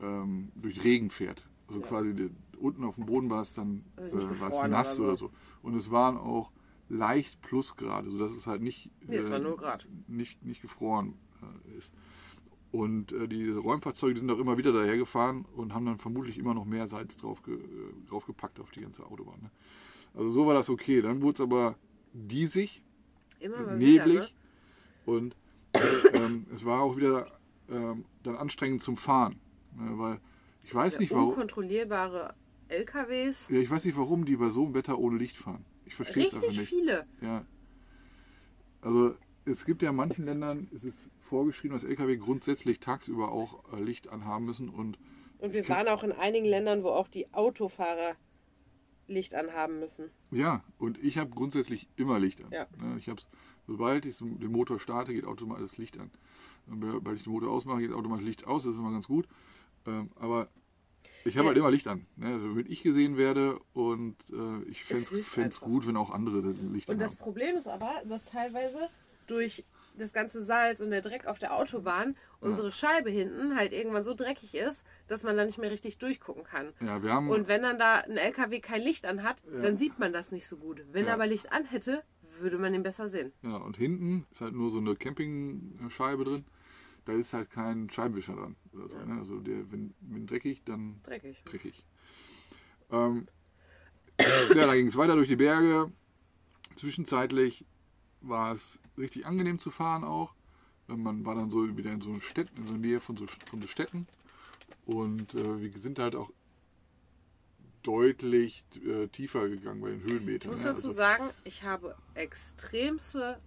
ähm, 0.00 0.50
durch 0.54 0.82
Regen 0.84 1.10
fährt. 1.10 1.48
Also 1.68 1.80
Ja. 1.80 1.86
quasi 1.86 2.14
die, 2.14 2.30
unten 2.58 2.84
auf 2.84 2.94
dem 2.96 3.06
Boden 3.06 3.28
war 3.30 3.42
es 3.42 3.54
dann 3.54 3.84
äh, 3.96 4.00
war 4.12 4.18
es 4.18 4.28
gefroren 4.28 4.70
nass 4.70 4.98
oder 5.00 5.08
oder 5.10 5.16
so. 5.18 5.30
Und 5.62 5.74
es 5.74 5.90
waren 5.90 6.16
auch 6.16 6.52
leicht 6.88 7.40
Plusgrade, 7.42 8.10
sodass 8.10 8.32
es 8.32 8.46
halt 8.46 8.62
nicht, 8.62 8.90
Nee, 9.06 9.16
es 9.16 9.30
war 9.30 9.38
0 9.38 9.56
Grad. 9.56 9.86
nicht, 10.06 10.42
nicht 10.44 10.60
gefroren 10.62 11.14
äh, 11.14 11.31
ist. 11.78 11.92
Und 12.70 13.12
äh, 13.12 13.28
die 13.28 13.50
Räumfahrzeuge 13.50 14.14
die 14.14 14.20
sind 14.20 14.30
auch 14.30 14.38
immer 14.38 14.56
wieder 14.56 14.72
dahergefahren 14.72 15.44
und 15.56 15.74
haben 15.74 15.84
dann 15.84 15.98
vermutlich 15.98 16.38
immer 16.38 16.54
noch 16.54 16.64
mehr 16.64 16.86
Salz 16.86 17.16
drauf 17.16 17.42
ge, 17.42 17.54
äh, 17.56 18.08
draufgepackt 18.08 18.60
auf 18.60 18.70
die 18.70 18.80
ganze 18.80 19.04
Autobahn. 19.04 19.40
Ne? 19.42 19.50
Also 20.14 20.30
so 20.30 20.46
war 20.46 20.54
das 20.54 20.70
okay. 20.70 21.02
Dann 21.02 21.20
wurde 21.20 21.34
es 21.34 21.40
aber 21.40 21.76
diesig, 22.14 22.82
neblig 23.40 23.94
wieder, 23.94 24.06
ne? 24.06 24.28
und 25.04 25.36
ähm, 26.14 26.46
es 26.52 26.64
war 26.64 26.80
auch 26.82 26.96
wieder 26.96 27.26
ähm, 27.68 28.04
dann 28.22 28.36
anstrengend 28.36 28.82
zum 28.82 28.96
Fahren. 28.96 29.36
Ne? 29.76 29.98
Weil 29.98 30.20
ich 30.64 30.74
weiß 30.74 30.94
Ja, 30.94 31.00
nicht 31.00 31.12
warum. 31.12 31.28
Unkontrollierbare 31.30 32.34
LKWs. 32.68 33.48
Ja, 33.50 33.58
ich 33.58 33.70
weiß 33.70 33.84
nicht, 33.84 33.96
warum 33.98 34.24
die 34.24 34.36
bei 34.36 34.48
so 34.48 34.64
einem 34.64 34.74
Wetter 34.74 34.98
ohne 34.98 35.18
Licht 35.18 35.36
fahren. 35.36 35.64
Ich 35.84 35.94
verstehe 35.94 36.26
es 36.26 36.34
einfach 36.34 36.48
Richtig 36.48 36.60
nicht. 36.60 36.68
viele. 36.70 37.06
Ja. 37.20 37.44
Also 38.80 39.14
es 39.44 39.64
gibt 39.64 39.82
ja 39.82 39.90
in 39.90 39.96
manchen 39.96 40.24
Ländern, 40.24 40.68
es 40.74 40.84
ist 40.84 41.08
vorgeschrieben, 41.20 41.76
dass 41.76 41.84
Lkw 41.84 42.16
grundsätzlich 42.16 42.80
tagsüber 42.80 43.32
auch 43.32 43.72
äh, 43.72 43.80
Licht 43.82 44.08
anhaben 44.08 44.44
müssen 44.46 44.68
und 44.68 44.98
Und 45.38 45.52
wir 45.52 45.68
waren 45.68 45.88
auch 45.88 46.04
in 46.04 46.12
einigen 46.12 46.46
Ländern, 46.46 46.82
wo 46.84 46.88
auch 46.90 47.08
die 47.08 47.32
Autofahrer 47.34 48.14
Licht 49.08 49.34
anhaben 49.34 49.80
müssen. 49.80 50.10
ja, 50.30 50.62
und 50.78 50.96
ich 51.02 51.18
habe 51.18 51.30
grundsätzlich 51.30 51.88
immer 51.96 52.18
Licht 52.18 52.42
an. 52.44 52.50
Ja. 52.52 52.66
Ne, 52.78 52.96
Ich 52.98 53.08
hab's, 53.08 53.28
sobald 53.66 54.06
ich 54.06 54.16
den 54.18 54.52
Motor 54.52 54.78
starte, 54.78 55.12
geht 55.12 55.24
automatisch 55.26 55.70
das 55.70 55.76
Licht 55.78 55.98
an. 55.98 56.10
Und 56.66 56.82
sobald 56.82 57.16
ich 57.18 57.24
den 57.24 57.32
Motor 57.32 57.50
ausmache, 57.50 57.80
geht 57.80 57.92
automatisch 57.92 58.24
Licht 58.24 58.46
aus, 58.46 58.62
das 58.62 58.74
ist 58.74 58.78
immer 58.78 58.92
ganz 58.92 59.06
gut. 59.08 59.26
Ähm, 59.86 60.10
aber 60.14 60.48
ich 61.24 61.36
habe 61.36 61.46
Ja. 61.46 61.48
halt 61.48 61.58
immer 61.58 61.70
Licht 61.70 61.88
an, 61.88 62.06
ne? 62.16 62.26
also, 62.28 62.48
damit 62.48 62.68
ich 62.70 62.82
gesehen 62.82 63.16
werde 63.16 63.58
und 63.74 64.16
äh, 64.30 64.62
ich 64.68 64.84
fände 64.84 65.48
es 65.48 65.60
gut, 65.60 65.86
wenn 65.86 65.96
auch 65.96 66.10
andere 66.10 66.52
Licht 66.72 66.88
Und 66.88 66.94
an 66.94 67.00
das 67.00 67.12
haben. 67.12 67.18
Problem 67.24 67.56
ist 67.56 67.66
aber, 67.66 68.02
dass 68.08 68.24
teilweise 68.24 68.88
durch 69.32 69.64
das 69.98 70.12
ganze 70.12 70.42
Salz 70.42 70.80
und 70.80 70.90
der 70.90 71.02
Dreck 71.02 71.26
auf 71.26 71.38
der 71.38 71.54
Autobahn 71.54 72.16
unsere 72.40 72.72
Scheibe 72.72 73.10
hinten 73.10 73.56
halt 73.56 73.72
irgendwann 73.72 74.02
so 74.02 74.14
dreckig 74.14 74.54
ist, 74.54 74.82
dass 75.06 75.22
man 75.22 75.36
da 75.36 75.44
nicht 75.44 75.58
mehr 75.58 75.70
richtig 75.70 75.98
durchgucken 75.98 76.44
kann. 76.44 76.72
Ja, 76.80 77.02
wir 77.02 77.12
haben, 77.12 77.28
Und 77.28 77.46
wenn 77.46 77.62
dann 77.62 77.78
da 77.78 77.96
ein 78.00 78.16
LKW 78.16 78.60
kein 78.60 78.80
Licht 78.82 79.04
an 79.06 79.22
hat, 79.22 79.36
Ja. 79.52 79.62
dann 79.62 79.76
sieht 79.76 79.98
man 79.98 80.12
das 80.12 80.32
nicht 80.32 80.46
so 80.48 80.56
gut. 80.56 80.82
Wenn 80.92 81.04
Ja. 81.04 81.08
er 81.10 81.14
aber 81.14 81.26
Licht 81.26 81.52
an 81.52 81.64
hätte, 81.66 82.02
würde 82.40 82.56
man 82.58 82.74
ihn 82.74 82.82
besser 82.82 83.08
sehen. 83.08 83.32
Ja, 83.42 83.56
und 83.56 83.76
hinten 83.76 84.26
ist 84.32 84.40
halt 84.40 84.54
nur 84.54 84.70
so 84.70 84.78
eine 84.78 84.96
Campingscheibe 84.96 86.24
drin. 86.24 86.44
Da 87.04 87.12
ist 87.12 87.32
halt 87.34 87.50
kein 87.50 87.90
Scheibenwischer 87.90 88.34
dran. 88.34 88.56
So, 88.72 88.78
ne? 89.04 89.18
Also 89.18 89.40
der, 89.40 89.70
wenn, 89.70 89.92
wenn 90.00 90.26
dreckig, 90.26 90.62
dann 90.64 91.00
Dreckig. 91.02 91.42
dreckig. 91.44 91.84
Ähm, 92.90 93.28
ja, 94.20 94.66
dann 94.66 94.72
ging 94.76 94.86
es 94.86 94.96
weiter 94.96 95.16
durch 95.16 95.28
die 95.28 95.36
Berge. 95.36 95.92
Zwischenzeitlich 96.76 97.66
war 98.22 98.52
es 98.52 98.78
richtig 98.98 99.26
angenehm 99.26 99.58
zu 99.58 99.70
fahren 99.70 100.04
auch. 100.04 100.34
Man 100.88 101.24
war 101.24 101.34
dann 101.34 101.50
so 101.50 101.76
wieder 101.76 101.92
in 101.92 102.00
so 102.00 102.18
Städten, 102.20 102.56
in 102.58 102.66
so 102.66 102.74
Nähe 102.74 103.00
von 103.00 103.16
so, 103.16 103.26
von 103.48 103.62
so 103.62 103.68
Städten. 103.68 104.06
Und 104.86 105.34
äh, 105.34 105.60
wir 105.60 105.70
sind 105.78 105.98
halt 105.98 106.14
auch 106.16 106.30
deutlich 107.82 108.64
äh, 108.86 109.08
tiefer 109.08 109.48
gegangen 109.48 109.80
bei 109.80 109.90
den 109.90 110.04
Ich 110.06 110.12
Höhenmetern. 110.12 110.50
muss 110.52 110.60
ne? 110.60 110.66
dazu 110.66 110.88
Also- 110.88 110.96
sagen, 110.96 111.30
ich 111.44 111.62
habe 111.64 111.96
extremste 112.14 113.38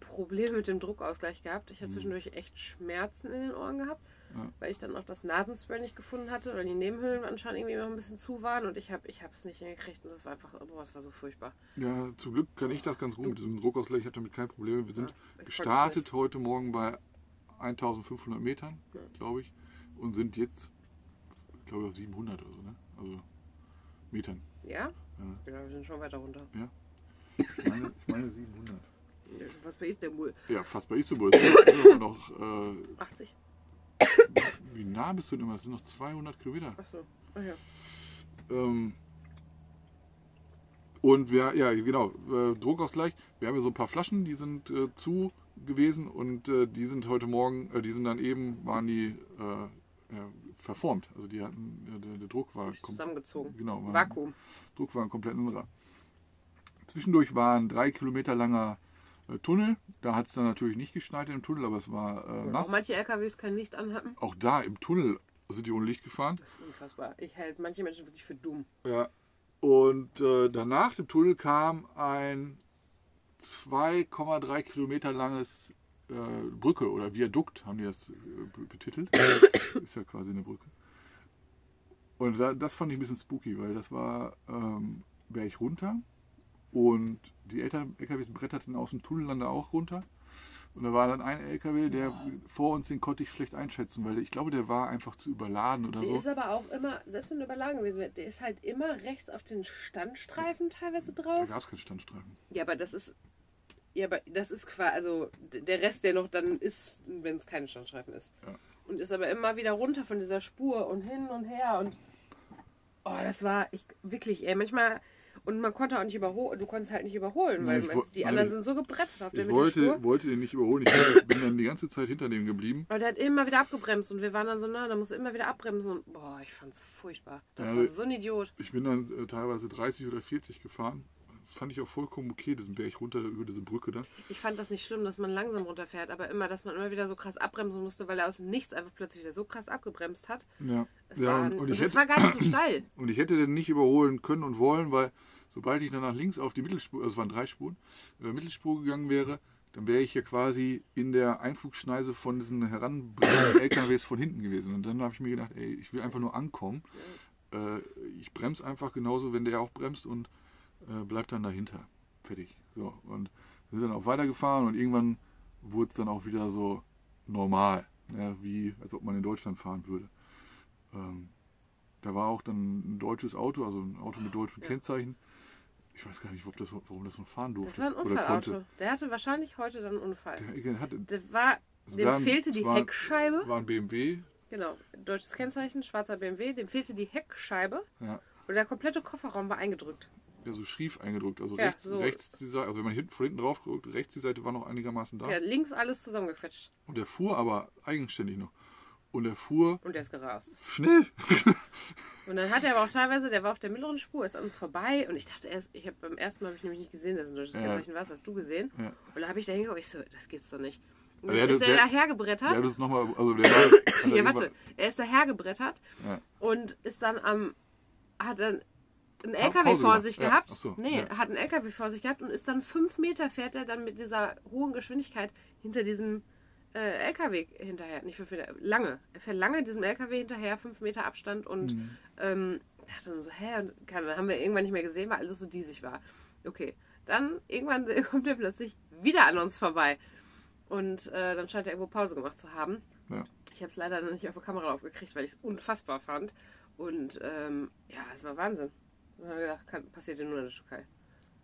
Probleme 0.00 0.56
mit 0.58 0.68
dem 0.68 0.80
Druckausgleich 0.80 1.42
gehabt. 1.42 1.70
Ich 1.70 1.78
habe 1.80 1.88
Mhm. 1.88 1.92
zwischendurch 1.94 2.28
echt 2.28 2.58
Schmerzen 2.58 3.26
in 3.32 3.40
den 3.48 3.54
Ohren 3.54 3.78
gehabt, 3.78 4.00
Ja. 4.34 4.50
weil 4.60 4.70
ich 4.70 4.78
dann 4.78 4.94
auch 4.96 5.04
das 5.04 5.24
Nasenspray 5.24 5.80
nicht 5.80 5.96
gefunden 5.96 6.30
hatte 6.30 6.52
oder 6.52 6.62
die 6.64 6.74
Nebenhöhlen 6.74 7.24
anscheinend 7.24 7.60
irgendwie 7.60 7.74
immer 7.74 7.86
ein 7.86 7.96
bisschen 7.96 8.18
zu 8.18 8.42
waren 8.42 8.66
und 8.66 8.76
ich 8.76 8.90
habe 8.90 9.06
ich 9.08 9.22
es 9.34 9.44
nicht 9.44 9.58
hingekriegt 9.58 10.04
und 10.04 10.10
das 10.12 10.24
war 10.24 10.32
einfach, 10.32 10.50
boah, 10.52 10.82
es 10.82 10.94
war 10.94 11.02
so 11.02 11.10
furchtbar. 11.10 11.52
Ja, 11.76 12.10
zum 12.16 12.34
Glück 12.34 12.48
kann 12.56 12.70
ich 12.70 12.82
das 12.82 12.98
ganz 12.98 13.14
gut 13.16 13.26
mit 13.28 13.38
diesem 13.38 13.60
Druckausgleich. 13.60 14.00
Ich 14.00 14.06
habe 14.06 14.14
damit 14.14 14.32
kein 14.32 14.48
Problem. 14.48 14.86
Wir 14.86 14.94
sind 14.94 15.14
Ja, 15.38 15.44
gestartet 15.44 16.12
heute 16.12 16.38
Morgen 16.38 16.72
bei 16.72 16.98
1500 17.60 18.40
Metern, 18.42 18.78
Ja. 18.94 19.00
glaube 19.18 19.40
ich, 19.42 19.52
und 19.98 20.14
sind 20.14 20.36
jetzt, 20.36 20.70
glaube 21.66 21.84
ich, 21.84 21.90
auf 21.90 21.96
700 21.96 22.40
oder 22.42 22.50
so, 22.52 22.62
ne? 22.62 22.74
Also 22.98 23.20
Metern. 24.10 24.40
Ja? 24.64 24.70
Ja. 24.70 24.92
Ja, 25.46 25.62
wir 25.62 25.68
sind 25.70 25.86
schon 25.86 26.00
weiter 26.00 26.18
runter. 26.18 26.44
Ich 27.38 27.68
meine, 27.68 27.92
ich 28.00 28.08
meine 28.12 28.30
700. 28.30 28.76
Was 29.64 29.74
bei 29.76 29.86
Istanbul? 29.88 30.34
Ja, 30.48 30.62
fast 30.62 30.88
bei 30.88 30.96
Istanbul. 30.96 31.30
Noch, 31.98 32.30
äh, 32.38 32.74
80? 32.98 33.34
Wie 34.74 34.84
nah 34.84 35.12
bist 35.12 35.30
du 35.30 35.36
denn 35.36 35.46
immer? 35.46 35.56
Es 35.56 35.62
sind 35.62 35.72
noch 35.72 35.80
200 35.80 36.38
Kilometer. 36.38 36.74
Achso. 36.76 36.98
Ach 37.34 37.42
ja. 37.42 37.54
Ähm, 38.50 38.92
und 41.02 41.30
wir, 41.30 41.54
ja, 41.54 41.72
genau, 41.72 42.12
äh, 42.30 42.54
Druckausgleich. 42.54 43.14
Wir 43.38 43.48
haben 43.48 43.54
ja 43.54 43.62
so 43.62 43.68
ein 43.68 43.74
paar 43.74 43.88
Flaschen, 43.88 44.24
die 44.24 44.34
sind 44.34 44.70
äh, 44.70 44.92
zu 44.94 45.32
gewesen 45.64 46.08
und 46.08 46.48
äh, 46.48 46.66
die 46.66 46.84
sind 46.86 47.08
heute 47.08 47.26
Morgen, 47.26 47.70
äh, 47.72 47.80
die 47.80 47.92
sind 47.92 48.04
dann 48.04 48.18
eben, 48.18 48.64
waren 48.64 48.86
die 48.86 49.14
äh, 49.38 50.14
ja, 50.14 50.28
verformt. 50.58 51.08
Also 51.14 51.28
die 51.28 51.42
hatten, 51.42 52.00
der, 52.02 52.18
der 52.18 52.28
Druck 52.28 52.54
war 52.54 52.72
zusammengezogen. 52.72 53.54
Genau, 53.56 53.84
war, 53.84 53.92
Vakuum. 53.92 54.34
Druck 54.76 54.94
war 54.94 55.04
ein 55.04 55.08
komplett 55.08 55.34
anderer. 55.34 55.66
Zwischendurch 56.86 57.34
war 57.34 57.56
ein 57.56 57.68
drei 57.68 57.90
Kilometer 57.90 58.34
langer 58.34 58.78
Tunnel. 59.42 59.76
Da 60.00 60.14
hat 60.14 60.26
es 60.26 60.32
dann 60.34 60.44
natürlich 60.44 60.76
nicht 60.76 60.92
geschneit 60.92 61.28
im 61.28 61.42
Tunnel, 61.42 61.64
aber 61.64 61.76
es 61.76 61.90
war 61.90 62.26
äh, 62.28 62.50
nass. 62.50 62.66
auch 62.66 62.70
manche 62.72 62.94
LKWs 62.94 63.36
kein 63.38 63.54
Licht 63.56 63.74
anhatten. 63.76 64.16
Auch 64.18 64.34
da 64.34 64.60
im 64.60 64.78
Tunnel 64.80 65.18
sind 65.48 65.66
die 65.66 65.72
ohne 65.72 65.86
Licht 65.86 66.04
gefahren. 66.04 66.36
Das 66.36 66.48
ist 66.50 66.60
unfassbar. 66.60 67.14
Ich 67.18 67.36
hält 67.36 67.58
manche 67.58 67.82
Menschen 67.82 68.06
wirklich 68.06 68.24
für 68.24 68.34
dumm. 68.34 68.64
Ja. 68.84 69.08
Und 69.60 70.20
äh, 70.20 70.48
danach 70.50 70.94
dem 70.94 71.08
Tunnel 71.08 71.34
kam 71.34 71.86
ein 71.96 72.58
2,3 73.40 74.62
Kilometer 74.62 75.12
langes 75.12 75.72
äh, 76.08 76.14
Brücke 76.50 76.90
oder 76.90 77.12
Viadukt, 77.14 77.64
haben 77.66 77.78
die 77.78 77.84
das 77.84 78.08
äh, 78.08 78.12
be- 78.56 78.66
betitelt. 78.66 79.08
Ist 79.82 79.96
ja 79.96 80.04
quasi 80.04 80.30
eine 80.30 80.42
Brücke. 80.42 80.66
Und 82.18 82.38
da, 82.38 82.54
das 82.54 82.74
fand 82.74 82.90
ich 82.92 82.96
ein 82.96 83.00
bisschen 83.00 83.16
spooky, 83.16 83.58
weil 83.58 83.74
das 83.74 83.90
war 83.92 84.36
ähm, 84.48 85.02
Berg 85.28 85.60
runter 85.60 85.96
und 86.72 87.20
die 87.46 87.62
Eltern 87.62 87.94
LKWs 87.98 88.30
bretterten 88.30 88.76
aus 88.76 88.90
dem 88.90 89.02
Tunnel 89.02 89.26
dann 89.28 89.40
da 89.40 89.48
auch 89.48 89.72
runter. 89.72 90.02
Und 90.74 90.84
da 90.84 90.92
war 90.92 91.08
dann 91.08 91.22
ein 91.22 91.40
LKW, 91.40 91.88
der 91.88 92.12
vor 92.48 92.74
uns, 92.74 92.88
den 92.88 93.00
konnte 93.00 93.22
ich 93.22 93.30
schlecht 93.30 93.54
einschätzen, 93.54 94.04
weil 94.04 94.18
ich 94.18 94.30
glaube, 94.30 94.50
der 94.50 94.68
war 94.68 94.90
einfach 94.90 95.16
zu 95.16 95.30
überladen 95.30 95.86
oder 95.86 96.00
Der 96.00 96.08
so. 96.10 96.16
ist 96.16 96.26
aber 96.28 96.50
auch 96.50 96.68
immer, 96.68 97.00
selbst 97.06 97.30
wenn 97.30 97.38
du 97.38 97.44
überlagen 97.46 97.78
gewesen 97.78 97.98
wäre, 97.98 98.10
der 98.10 98.26
ist 98.26 98.42
halt 98.42 98.62
immer 98.62 98.90
rechts 99.02 99.30
auf 99.30 99.42
den 99.42 99.64
Standstreifen 99.64 100.68
teilweise 100.68 101.14
Da 101.14 101.22
drauf. 101.22 101.48
gab 101.48 101.58
es 101.62 101.68
keinen 101.68 101.78
Standstreifen. 101.78 102.36
Ja, 102.50 102.62
aber 102.62 102.76
das 102.76 102.92
ist. 102.92 103.14
Ja, 103.94 104.04
aber 104.04 104.20
das 104.26 104.50
ist 104.50 104.66
quasi, 104.66 104.94
also 104.94 105.30
der 105.50 105.80
Rest, 105.80 106.04
der 106.04 106.12
noch 106.12 106.28
dann 106.28 106.58
ist, 106.58 107.00
wenn 107.06 107.38
es 107.38 107.46
kein 107.46 107.66
Standstreifen 107.68 108.12
ist. 108.12 108.30
Ja. 108.46 108.54
Und 108.86 109.00
ist 109.00 109.12
aber 109.12 109.30
immer 109.30 109.56
wieder 109.56 109.72
runter 109.72 110.04
von 110.04 110.18
dieser 110.18 110.42
Spur 110.42 110.88
und 110.88 111.00
hin 111.00 111.26
und 111.28 111.44
her 111.46 111.78
und. 111.80 111.96
Oh, 113.06 113.16
das 113.22 113.42
war 113.42 113.66
ich 113.70 113.82
wirklich, 114.02 114.46
ey, 114.46 114.54
manchmal. 114.54 115.00
Und 115.46 115.60
man 115.60 115.72
konnte 115.72 115.98
auch 115.98 116.04
nicht 116.04 116.14
überholen, 116.16 116.58
du 116.58 116.66
konntest 116.66 116.92
halt 116.92 117.04
nicht 117.04 117.14
überholen, 117.14 117.64
Nee, 117.64 117.70
weil 117.88 117.94
wo- 117.94 118.04
die 118.14 118.20
nein, 118.24 118.30
anderen 118.30 118.50
sind 118.50 118.64
so 118.64 118.74
gebrettert 118.74 119.22
auf 119.22 119.32
der 119.32 119.46
Ich 119.46 119.50
wollte, 119.52 120.02
wollte 120.02 120.26
den 120.26 120.40
nicht 120.40 120.52
überholen. 120.52 120.84
Ich 120.86 121.24
bin 121.26 121.40
dann 121.40 121.56
die 121.56 121.64
ganze 121.64 121.88
Zeit 121.88 122.08
hinter 122.08 122.28
dem 122.28 122.44
geblieben. 122.46 122.84
Aber 122.88 122.98
der 122.98 123.08
hat 123.08 123.16
immer 123.18 123.46
wieder 123.46 123.60
abgebremst 123.60 124.10
und 124.12 124.20
wir 124.22 124.32
waren 124.32 124.46
dann 124.48 124.60
so 124.60 124.66
nah, 124.66 124.88
da 124.88 124.96
musste 124.96 125.14
immer 125.14 125.32
wieder 125.32 125.46
abbremsen 125.46 125.92
und 125.92 126.12
boah, 126.12 126.38
ich 126.42 126.52
fand's 126.52 126.82
furchtbar. 126.82 127.42
Das 127.54 127.70
Ja, 127.70 127.76
war 127.76 127.86
so 127.86 128.02
ein 128.02 128.10
Idiot. 128.10 128.52
Ich 128.58 128.72
bin 128.72 128.84
dann 128.84 129.08
äh, 129.18 129.26
teilweise 129.26 129.68
30 129.68 130.06
oder 130.08 130.20
40 130.20 130.60
gefahren. 130.60 131.04
Fand 131.48 131.70
ich 131.70 131.80
auch 131.80 131.86
vollkommen 131.86 132.32
okay, 132.32 132.56
diesen 132.56 132.74
Berg 132.74 133.00
runter 133.00 133.20
über 133.20 133.44
diese 133.44 133.60
Brücke 133.60 133.92
da. 133.92 134.02
Ich 134.28 134.40
fand 134.40 134.58
das 134.58 134.68
nicht 134.70 134.84
schlimm, 134.84 135.04
dass 135.04 135.16
man 135.16 135.30
langsam 135.30 135.62
runterfährt, 135.62 136.10
aber 136.10 136.28
immer, 136.28 136.48
dass 136.48 136.64
man 136.64 136.74
immer 136.74 136.90
wieder 136.90 137.06
so 137.06 137.14
krass 137.14 137.36
abbremsen 137.36 137.80
musste, 137.80 138.08
weil 138.08 138.18
er 138.18 138.26
aus 138.26 138.38
dem 138.38 138.50
Nichts 138.50 138.72
einfach 138.72 138.90
plötzlich 138.96 139.22
wieder 139.22 139.32
so 139.32 139.44
krass 139.44 139.68
abgebremst 139.68 140.28
hat. 140.28 140.44
Ja, 140.58 140.88
Es 141.08 141.20
ja 141.20 141.26
war, 141.26 141.42
und, 141.42 141.52
und 141.52 141.70
und, 141.70 141.80
das 141.80 141.94
war 141.94 142.04
gar 142.06 142.20
nicht 142.20 142.32
so 142.32 142.40
steil. 142.48 142.82
und 142.96 143.08
ich 143.12 143.16
hätte 143.16 143.36
den 143.36 143.54
nicht 143.54 143.68
überholen 143.68 144.22
können 144.22 144.42
und 144.42 144.58
wollen, 144.58 144.90
weil 144.90 145.12
sobald 145.56 145.80
ich 145.80 145.90
dann 145.90 146.02
nach 146.02 146.14
links 146.14 146.38
auf 146.38 146.52
die 146.52 146.60
Mittelspur, 146.60 147.00
also 147.00 147.12
es 147.12 147.16
waren 147.16 147.30
drei 147.30 147.46
Spuren, 147.46 147.78
äh, 148.22 148.30
Mittelspur 148.30 148.82
gegangen 148.82 149.08
wäre, 149.08 149.40
dann 149.72 149.86
wäre 149.86 150.02
ich 150.02 150.12
ja 150.12 150.20
quasi 150.20 150.82
in 150.94 151.12
der 151.12 151.40
Einflugschneise 151.40 152.12
von 152.12 152.38
diesen 152.38 152.66
heranbrechenden 152.68 153.60
LKWs 153.62 154.04
von 154.04 154.18
hinten 154.18 154.42
gewesen. 154.42 154.74
Und 154.74 154.84
dann 154.84 155.00
habe 155.00 155.14
ich 155.14 155.20
mir 155.20 155.30
gedacht, 155.30 155.52
ey, 155.56 155.72
ich 155.74 155.94
will 155.94 156.02
einfach 156.02 156.18
nur 156.18 156.34
ankommen. 156.34 156.82
Äh, 157.52 157.78
ich 158.20 158.32
bremse 158.34 158.64
einfach 158.66 158.92
genauso, 158.92 159.32
wenn 159.32 159.46
der 159.46 159.62
auch 159.62 159.70
bremst 159.70 160.04
und 160.04 160.28
äh, 160.88 161.04
bleib 161.04 161.28
dann 161.28 161.42
dahinter. 161.42 161.88
Fertig. 162.22 162.54
So. 162.74 162.92
Und 163.04 163.30
sind 163.70 163.80
dann 163.80 163.92
auch 163.92 164.04
weitergefahren 164.04 164.66
und 164.66 164.76
irgendwann 164.76 165.16
wurde 165.62 165.88
es 165.88 165.96
dann 165.96 166.08
auch 166.08 166.26
wieder 166.26 166.50
so 166.50 166.82
normal. 167.26 167.86
Ja, 168.16 168.36
wie 168.42 168.74
als 168.82 168.92
ob 168.92 169.02
man 169.02 169.16
in 169.16 169.22
Deutschland 169.22 169.58
fahren 169.58 169.86
würde. 169.86 170.08
Ähm, 170.94 171.30
da 172.02 172.14
war 172.14 172.28
auch 172.28 172.42
dann 172.42 172.78
ein 172.78 172.98
deutsches 172.98 173.34
Auto, 173.34 173.64
also 173.64 173.80
ein 173.80 173.96
Auto 173.96 174.20
mit 174.20 174.34
deutschen 174.34 174.62
Ja. 174.62 174.68
Kennzeichen. 174.68 175.16
Ich 175.96 176.04
weiß 176.06 176.20
gar 176.20 176.30
nicht, 176.30 176.44
ob 176.46 176.56
das, 176.56 176.68
warum 176.72 177.04
das 177.04 177.16
noch 177.18 177.26
fahren 177.26 177.54
durfte. 177.54 177.70
Das 177.70 177.78
war 177.80 177.86
ein 177.86 178.06
Unfallauto. 178.06 178.62
Der 178.78 178.90
hatte 178.92 179.10
wahrscheinlich 179.10 179.56
heute 179.58 179.80
dann 179.80 179.92
einen 179.94 180.02
Unfall. 180.02 180.36
Der, 180.36 180.78
hatte, 180.80 180.98
Der 180.98 181.32
war, 181.32 181.58
also 181.86 181.96
dem 181.96 182.20
fehlte 182.20 182.52
die 182.52 182.64
war, 182.64 182.76
Heckscheibe. 182.76 183.42
War 183.46 183.58
ein 183.58 183.66
BMW. 183.66 184.18
Genau, 184.50 184.76
deutsches 185.04 185.32
Kennzeichen, 185.32 185.82
schwarzer 185.82 186.16
BMW. 186.18 186.52
Dem 186.52 186.68
fehlte 186.68 186.94
die 186.94 187.06
Heckscheibe 187.06 187.82
Ja, 188.00 188.20
und 188.46 188.54
der 188.54 188.64
komplette 188.66 189.00
Kofferraum 189.02 189.48
war 189.48 189.56
eingedrückt. 189.56 190.08
ja, 190.44 190.52
so 190.52 190.64
schief 190.64 191.00
eingedrückt. 191.00 191.40
Also 191.40 191.56
Ja, 191.56 191.64
rechts, 191.66 191.82
so. 191.84 191.98
rechts 191.98 192.30
die 192.30 192.46
Seite, 192.46 192.66
also 192.66 192.76
wenn 192.76 192.84
man 192.84 192.92
hinten, 192.94 193.10
von 193.10 193.26
hinten 193.26 193.40
drauf 193.40 193.62
guckt, 193.62 193.92
rechts 193.92 194.14
die 194.14 194.20
Seite 194.20 194.44
war 194.44 194.52
noch 194.52 194.66
einigermaßen 194.66 195.18
da. 195.18 195.26
Der 195.26 195.36
hat 195.36 195.42
links 195.44 195.72
alles 195.72 196.02
zusammengequetscht 196.02 196.70
Und 196.86 196.96
der 196.98 197.06
fuhr 197.06 197.36
aber 197.38 197.70
eigenständig 197.84 198.36
noch. 198.36 198.52
Und 199.16 199.24
er 199.26 199.34
fuhr 199.36 199.78
und 199.82 199.94
der 199.94 200.02
ist 200.02 200.10
gerast. 200.10 200.50
schnell. 200.62 201.06
Und 202.26 202.36
dann 202.36 202.50
hat 202.50 202.64
er 202.64 202.76
aber 202.76 202.84
auch 202.84 202.90
teilweise, 202.90 203.30
der 203.30 203.42
war 203.44 203.52
auf 203.52 203.58
der 203.60 203.70
mittleren 203.70 203.98
Spur, 203.98 204.24
ist 204.26 204.34
an 204.36 204.42
uns 204.44 204.56
vorbei 204.56 205.08
und 205.08 205.14
ich 205.16 205.26
dachte 205.26 205.46
erst, 205.46 205.70
ich 205.72 205.86
habe 205.86 205.96
beim 206.00 206.18
ersten 206.18 206.42
Mal 206.42 206.48
habe 206.48 206.56
ich 206.56 206.64
nämlich 206.64 206.80
nicht 206.80 206.90
gesehen, 206.92 207.16
dass 207.16 207.26
es 207.26 207.30
ein 207.32 207.36
deutsches 207.36 207.54
Ja. 207.54 207.60
Kennzeichen 207.60 207.94
war, 207.94 208.00
das 208.00 208.10
hast 208.10 208.26
du 208.26 208.34
gesehen. 208.34 208.72
Ja. 208.78 208.92
Und 209.14 209.20
da 209.22 209.28
habe 209.28 209.38
ich 209.38 209.46
da 209.46 209.52
hingeguckt, 209.52 209.78
ich 209.78 209.88
so, 209.88 210.00
das 210.12 210.26
gibt's 210.28 210.50
doch 210.50 210.58
nicht. 210.58 210.82
Und 211.22 211.34
der 211.34 211.48
ist 211.48 211.62
er 211.62 211.76
dahergebrettert. 211.76 212.50
Der 212.50 212.56
hat 212.58 212.64
uns 212.64 212.78
nochmal, 212.78 213.06
also 213.16 213.32
der 213.34 213.48
war. 213.48 213.70
er 214.10 214.16
Ja, 214.16 214.24
warte. 214.24 214.50
Er 214.76 214.88
ist 214.88 214.98
dahergebrettert 214.98 215.80
Ja. 216.04 216.18
und 216.40 216.76
ist 216.82 217.00
dann 217.02 217.18
am. 217.18 217.54
hat 218.18 218.40
dann 218.40 218.60
einen 219.24 219.34
LKW 219.34 219.62
Pause 219.70 219.80
vor 219.82 220.00
sich 220.00 220.16
Ja, 220.16 220.28
gehabt. 220.28 220.50
so, 220.50 220.74
nee, 220.78 221.00
ja. 221.08 221.16
hat 221.16 221.28
einen 221.28 221.36
LKW 221.38 221.70
vor 221.70 221.90
sich 221.92 222.02
gehabt 222.02 222.22
und 222.22 222.30
ist 222.30 222.48
dann 222.48 222.60
fünf 222.60 222.98
Meter 222.98 223.30
fährt 223.30 223.54
er 223.54 223.64
dann 223.64 223.84
mit 223.84 223.98
dieser 224.00 224.34
hohen 224.50 224.72
Geschwindigkeit 224.72 225.30
hinter 225.62 225.84
diesem 225.84 226.22
äh, 226.76 227.08
LKW 227.08 227.46
hinterher. 227.58 228.02
Nicht 228.02 228.16
fünf 228.16 228.30
Meter, 228.30 228.54
lange. 228.60 228.98
Er 229.14 229.20
fährt 229.20 229.36
lange 229.36 229.62
diesem 229.64 229.82
LKW 229.82 230.18
hinterher, 230.18 230.56
fünf 230.58 230.80
Meter 230.80 231.04
Abstand 231.06 231.46
und 231.46 231.74
Mhm. 231.74 231.90
ähm, 232.18 232.60
dachte 232.86 233.10
nur 233.10 233.22
so, 233.22 233.30
hä? 233.30 233.60
Und 233.60 233.86
kann, 233.86 234.04
dann 234.06 234.16
haben 234.16 234.28
wir 234.28 234.38
irgendwann 234.40 234.62
nicht 234.64 234.72
mehr 234.72 234.82
gesehen, 234.82 235.10
weil 235.10 235.18
alles 235.18 235.38
so 235.38 235.46
diesig 235.46 235.82
war. 235.82 236.00
Okay. 236.44 236.74
Dann 237.06 237.40
irgendwann 237.48 237.86
kommt 238.10 238.26
er 238.26 238.34
plötzlich 238.36 238.76
wieder 239.02 239.26
an 239.26 239.38
uns 239.38 239.56
vorbei. 239.56 239.98
Und 240.68 241.06
äh, 241.12 241.34
dann 241.34 241.48
scheint 241.48 241.66
er 241.66 241.72
irgendwo 241.72 241.86
Pause 241.88 242.14
gemacht 242.14 242.38
zu 242.38 242.52
haben. 242.52 242.82
Ja. 243.08 243.24
Ich 243.54 243.60
habe 243.62 243.70
es 243.70 243.76
leider 243.76 244.00
noch 244.02 244.10
nicht 244.10 244.26
auf 244.28 244.34
der 244.34 244.42
Kamera 244.42 244.72
aufgekriegt, 244.72 245.14
weil 245.14 245.24
ich 245.24 245.32
es 245.32 245.38
unfassbar 245.42 246.00
fand. 246.00 246.34
Und 246.76 247.18
ähm, 247.22 247.70
ja, 247.88 248.00
es 248.14 248.22
war 248.24 248.36
Wahnsinn. 248.36 248.70
Ich 249.18 249.24
habe 249.24 249.40
gedacht, 249.40 249.66
kann, 249.66 249.86
passiert 249.92 250.18
ja 250.18 250.24
nur 250.26 250.38
in 250.38 250.44
der 250.44 250.52
Türkei. 250.52 250.84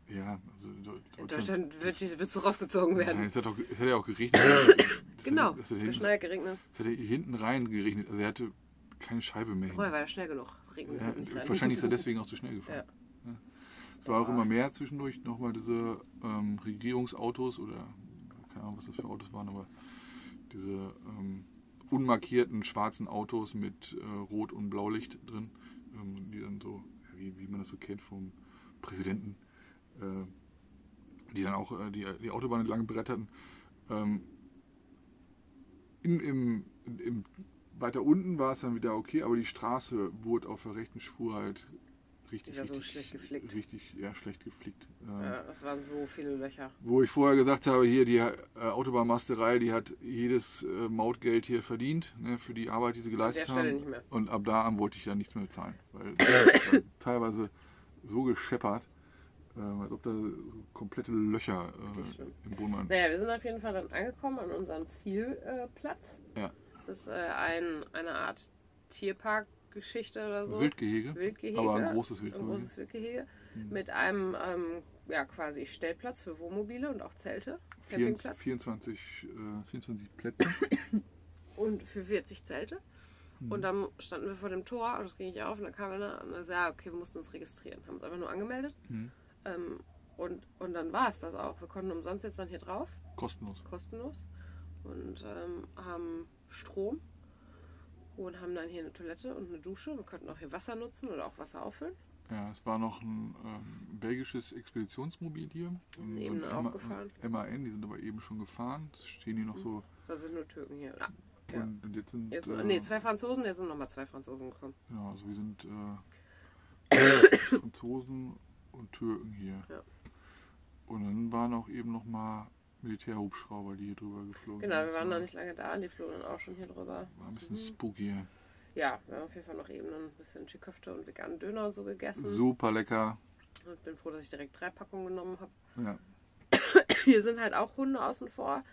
Ja, 0.08 0.40
also 0.52 0.68
In 0.68 1.26
Deutschland 1.26 1.82
wird, 1.82 2.18
wird 2.18 2.30
so 2.30 2.40
rausgezogen 2.40 2.96
Nein, 2.96 3.06
werden. 3.06 3.24
es 3.24 3.36
hat, 3.36 3.46
auch, 3.46 3.56
es 3.58 3.78
hat 3.78 3.86
ja 3.86 3.96
auch 3.96 4.06
geregnet. 4.06 4.42
Genau, 5.24 5.52
es, 5.52 5.58
hat 5.60 5.68
hinten, 5.68 5.86
geschneit, 5.86 6.20
geregnet. 6.20 6.58
es 6.72 6.80
hat 6.80 6.86
hinten 6.86 7.34
rein 7.36 7.70
geregnet. 7.70 8.08
Also 8.08 8.20
er 8.20 8.26
hatte 8.26 8.50
keine 8.98 9.22
Scheibe 9.22 9.54
mehr. 9.54 9.72
Vorher 9.72 9.92
war 9.92 10.00
ja 10.00 10.08
schnell 10.08 10.26
genug. 10.26 10.48
Ja, 10.76 11.14
wahrscheinlich 11.46 11.78
ist 11.78 11.84
er 11.84 11.90
deswegen 11.96 12.18
auch 12.18 12.26
zu 12.26 12.34
schnell 12.34 12.56
gefahren. 12.56 12.78
Ja. 12.78 12.84
Es 14.00 14.08
war 14.08 14.20
auch 14.20 14.28
immer 14.28 14.44
mehr 14.44 14.72
zwischendurch 14.72 15.22
nochmal 15.22 15.52
diese 15.52 16.00
ähm, 16.24 16.58
Regierungsautos 16.64 17.60
oder 17.60 17.86
keine 18.52 18.64
Ahnung, 18.64 18.78
was 18.78 18.86
das 18.86 18.96
für 18.96 19.04
Autos 19.04 19.32
waren, 19.32 19.48
aber 19.48 19.68
diese 20.52 20.92
ähm, 21.06 21.44
unmarkierten 21.90 22.64
schwarzen 22.64 23.06
Autos 23.06 23.54
mit 23.54 23.96
äh, 24.00 24.04
Rot- 24.30 24.52
und 24.52 24.70
Blaulicht 24.70 25.18
drin, 25.26 25.50
ähm, 25.94 26.30
die 26.32 26.40
dann 26.40 26.60
so, 26.60 26.82
ja, 27.04 27.18
wie, 27.20 27.38
wie 27.38 27.46
man 27.46 27.60
das 27.60 27.68
so 27.68 27.76
kennt 27.76 28.02
vom 28.02 28.32
Präsidenten, 28.80 29.36
die 31.34 31.42
dann 31.42 31.54
auch 31.54 31.72
äh, 31.72 31.90
die, 31.90 32.06
die 32.22 32.30
Autobahn 32.30 32.60
entlang 32.60 32.86
bretterten. 32.86 33.28
Ähm, 33.90 34.22
in, 36.02 36.20
im, 36.20 36.64
im, 36.98 37.24
weiter 37.78 38.02
unten 38.02 38.38
war 38.38 38.52
es 38.52 38.60
dann 38.60 38.74
wieder 38.74 38.94
okay, 38.94 39.22
aber 39.22 39.36
die 39.36 39.44
Straße 39.44 40.10
wurde 40.22 40.48
auf 40.48 40.62
der 40.62 40.76
rechten 40.76 41.00
Spur 41.00 41.34
halt 41.34 41.68
richtig, 42.32 42.54
Wieder 42.54 42.66
so 42.66 42.74
richtig, 42.74 42.90
schlecht 42.90 43.12
geflickt. 43.12 43.54
richtig 43.54 43.94
ja, 43.94 44.14
schlecht 44.14 44.44
geflickt. 44.44 44.88
Ähm, 45.02 45.20
Ja, 45.20 45.42
das 45.42 45.62
waren 45.62 45.80
so 45.84 46.06
viele 46.06 46.36
Löcher. 46.36 46.70
Wo 46.80 47.02
ich 47.02 47.10
vorher 47.10 47.36
gesagt 47.36 47.66
habe, 47.66 47.84
hier 47.84 48.04
die 48.04 48.18
äh, 48.18 48.32
Autobahnmasterei, 48.56 49.58
die 49.58 49.72
hat 49.72 49.92
jedes 50.00 50.62
äh, 50.62 50.88
Mautgeld 50.88 51.46
hier 51.46 51.62
verdient 51.62 52.14
ne, 52.18 52.38
für 52.38 52.54
die 52.54 52.70
Arbeit, 52.70 52.96
die 52.96 53.00
sie 53.00 53.10
geleistet 53.10 53.48
haben. 53.50 53.84
Und 54.10 54.28
ab 54.28 54.42
da 54.44 54.62
an 54.62 54.78
wollte 54.78 54.96
ich 54.96 55.04
ja 55.04 55.14
nichts 55.14 55.34
mehr 55.34 55.44
bezahlen, 55.44 55.74
weil 55.92 56.14
teilweise 56.98 57.50
so 58.04 58.22
gescheppert, 58.24 58.82
äh, 59.56 59.60
als 59.60 59.92
ob 59.92 60.02
da 60.02 60.14
komplette 60.72 61.12
Löcher 61.12 61.72
äh, 61.96 62.22
im 62.44 62.50
Boden 62.52 62.72
waren. 62.72 62.86
Naja, 62.88 63.10
wir 63.10 63.18
sind 63.18 63.30
auf 63.30 63.44
jeden 63.44 63.60
Fall 63.60 63.72
dann 63.72 63.90
angekommen 63.92 64.38
an 64.38 64.50
unserem 64.50 64.86
Zielplatz. 64.86 66.20
Ja. 66.36 66.50
Das 66.74 66.88
ist 66.88 67.06
äh, 67.06 67.10
ein, 67.12 67.84
eine 67.92 68.12
Art 68.14 68.50
Tierparkgeschichte 68.90 70.24
oder 70.24 70.44
so. 70.44 70.60
Wildgehege, 70.60 71.14
Wildgehege. 71.14 71.58
aber 71.58 71.76
ein 71.76 71.94
großes 71.94 72.18
Ein 72.20 72.24
Wildgehege. 72.24 72.50
großes 72.50 72.76
Wildgehege. 72.76 73.26
Mhm. 73.54 73.68
Mit 73.70 73.90
einem 73.90 74.36
ähm, 74.42 74.82
ja, 75.08 75.24
quasi 75.24 75.66
Stellplatz 75.66 76.22
für 76.22 76.38
Wohnmobile 76.38 76.90
und 76.90 77.02
auch 77.02 77.14
Zelte. 77.14 77.58
24, 77.88 77.90
Campingplatz. 77.90 78.38
24, 78.38 79.24
äh, 79.24 79.70
24 79.70 80.16
Plätze. 80.16 80.44
Und 81.56 81.82
für 81.82 82.02
40 82.02 82.44
Zelte. 82.46 82.80
Mhm. 83.40 83.52
Und 83.52 83.62
dann 83.62 83.88
standen 83.98 84.28
wir 84.28 84.36
vor 84.36 84.48
dem 84.48 84.64
Tor 84.64 84.96
und 84.98 85.04
das 85.04 85.16
ging 85.18 85.26
nicht 85.26 85.42
auf 85.42 85.58
und 85.58 85.64
dann 85.64 85.74
kam 85.74 85.90
einer 85.90 86.22
und 86.22 86.32
dann 86.32 86.44
sagte, 86.44 86.52
ja, 86.52 86.70
okay, 86.70 86.90
wir 86.90 86.98
mussten 86.98 87.18
uns 87.18 87.32
registrieren. 87.34 87.78
Haben 87.86 87.96
uns 87.96 88.04
einfach 88.04 88.16
nur 88.16 88.30
angemeldet. 88.30 88.74
Mhm. 88.88 89.10
Ähm, 89.44 89.80
und, 90.16 90.46
und 90.58 90.74
dann 90.74 90.92
war 90.92 91.08
es 91.08 91.20
das 91.20 91.34
auch. 91.34 91.60
Wir 91.60 91.68
konnten 91.68 91.90
umsonst 91.90 92.24
jetzt 92.24 92.38
dann 92.38 92.48
hier 92.48 92.58
drauf, 92.58 92.88
Kostenlos. 93.16 93.64
kostenlos. 93.64 94.26
Und 94.84 95.24
ähm, 95.24 95.66
haben 95.76 96.26
Strom 96.48 97.00
und 98.16 98.40
haben 98.40 98.54
dann 98.54 98.68
hier 98.68 98.82
eine 98.82 98.92
Toilette 98.92 99.34
und 99.34 99.48
eine 99.48 99.58
Dusche. 99.58 99.96
Wir 99.96 100.04
konnten 100.04 100.28
auch 100.28 100.38
hier 100.38 100.52
Wasser 100.52 100.74
nutzen 100.74 101.08
oder 101.08 101.26
auch 101.26 101.38
Wasser 101.38 101.64
auffüllen. 101.64 101.94
Ja, 102.30 102.50
es 102.50 102.64
war 102.64 102.78
noch 102.78 103.02
ein 103.02 103.34
ähm, 103.44 103.98
belgisches 103.98 104.52
Expeditionsmobil 104.52 105.48
hier. 105.52 105.70
sind 105.96 106.16
So 106.16 106.18
eben 106.18 106.44
auch 106.44 106.72
gefahren. 106.72 107.10
MAN, 107.28 107.64
die 107.64 107.70
sind 107.70 107.84
aber 107.84 107.98
eben 107.98 108.20
schon 108.20 108.38
gefahren. 108.38 108.88
Das 108.92 109.06
stehen 109.06 109.36
hier 109.36 109.46
noch 109.46 109.58
so. 109.58 109.82
Da 110.08 110.16
sind 110.16 110.34
nur 110.34 110.46
Türken 110.48 110.76
hier. 110.78 110.94
Ah, 111.00 111.08
ja. 111.52 111.62
Und, 111.62 111.84
und 111.84 111.96
jetzt 111.96 112.10
sind. 112.10 112.32
jetzt, 112.32 112.48
äh, 112.48 112.64
nee, 112.64 112.80
zwei 112.80 113.00
Franzosen, 113.00 113.44
jetzt 113.44 113.58
sind 113.58 113.68
nochmal 113.68 113.90
zwei 113.90 114.06
Franzosen 114.06 114.50
gekommen. 114.50 114.74
Genau, 114.88 115.10
also 115.10 115.26
wir 115.26 115.34
sind 115.34 115.66
äh, 116.90 117.36
Franzosen 117.60 118.36
und 118.72 118.92
Türken 118.92 119.30
hier. 119.32 119.62
Ja. 119.68 119.82
Und 120.86 121.04
dann 121.04 121.32
waren 121.32 121.54
auch 121.54 121.68
eben 121.68 121.92
noch 121.92 122.04
mal 122.04 122.46
Militärhubschrauber, 122.82 123.76
die 123.76 123.86
hier 123.86 123.94
drüber 123.94 124.24
geflogen 124.24 124.60
Genau, 124.60 124.76
sind. 124.80 124.86
wir 124.86 124.94
waren 124.94 125.08
noch 125.08 125.20
nicht 125.20 125.34
lange 125.34 125.54
da 125.54 125.74
und 125.74 125.82
die 125.82 125.88
flogen 125.88 126.12
dann 126.20 126.22
auch 126.24 126.40
schon 126.40 126.54
hier 126.54 126.66
drüber. 126.66 127.08
War 127.18 127.28
ein 127.28 127.34
bisschen 127.34 127.56
Mhm. 127.56 127.60
spooky. 127.60 128.02
hier. 128.02 128.26
Ja, 128.74 128.98
wir 129.06 129.16
haben 129.16 129.24
auf 129.24 129.34
jeden 129.34 129.46
Fall 129.46 129.56
noch 129.56 129.68
eben 129.68 129.86
ein 129.88 130.10
bisschen 130.16 130.46
Chiköfte 130.46 130.94
und 130.94 131.06
veganen 131.06 131.38
Döner 131.38 131.66
und 131.66 131.72
so 131.72 131.84
gegessen. 131.84 132.26
Super 132.28 132.72
lecker. 132.72 133.18
Und 133.66 133.82
bin 133.84 133.96
froh, 133.96 134.10
dass 134.10 134.22
ich 134.24 134.30
direkt 134.30 134.58
drei 134.58 134.70
Packungen 134.70 135.06
genommen 135.08 135.38
habe. 135.40 135.50
Ja. 135.76 135.98
Hier 137.04 137.22
sind 137.22 137.38
halt 137.40 137.54
auch 137.54 137.76
Hunde 137.76 138.02
außen 138.02 138.28
vor. 138.28 138.64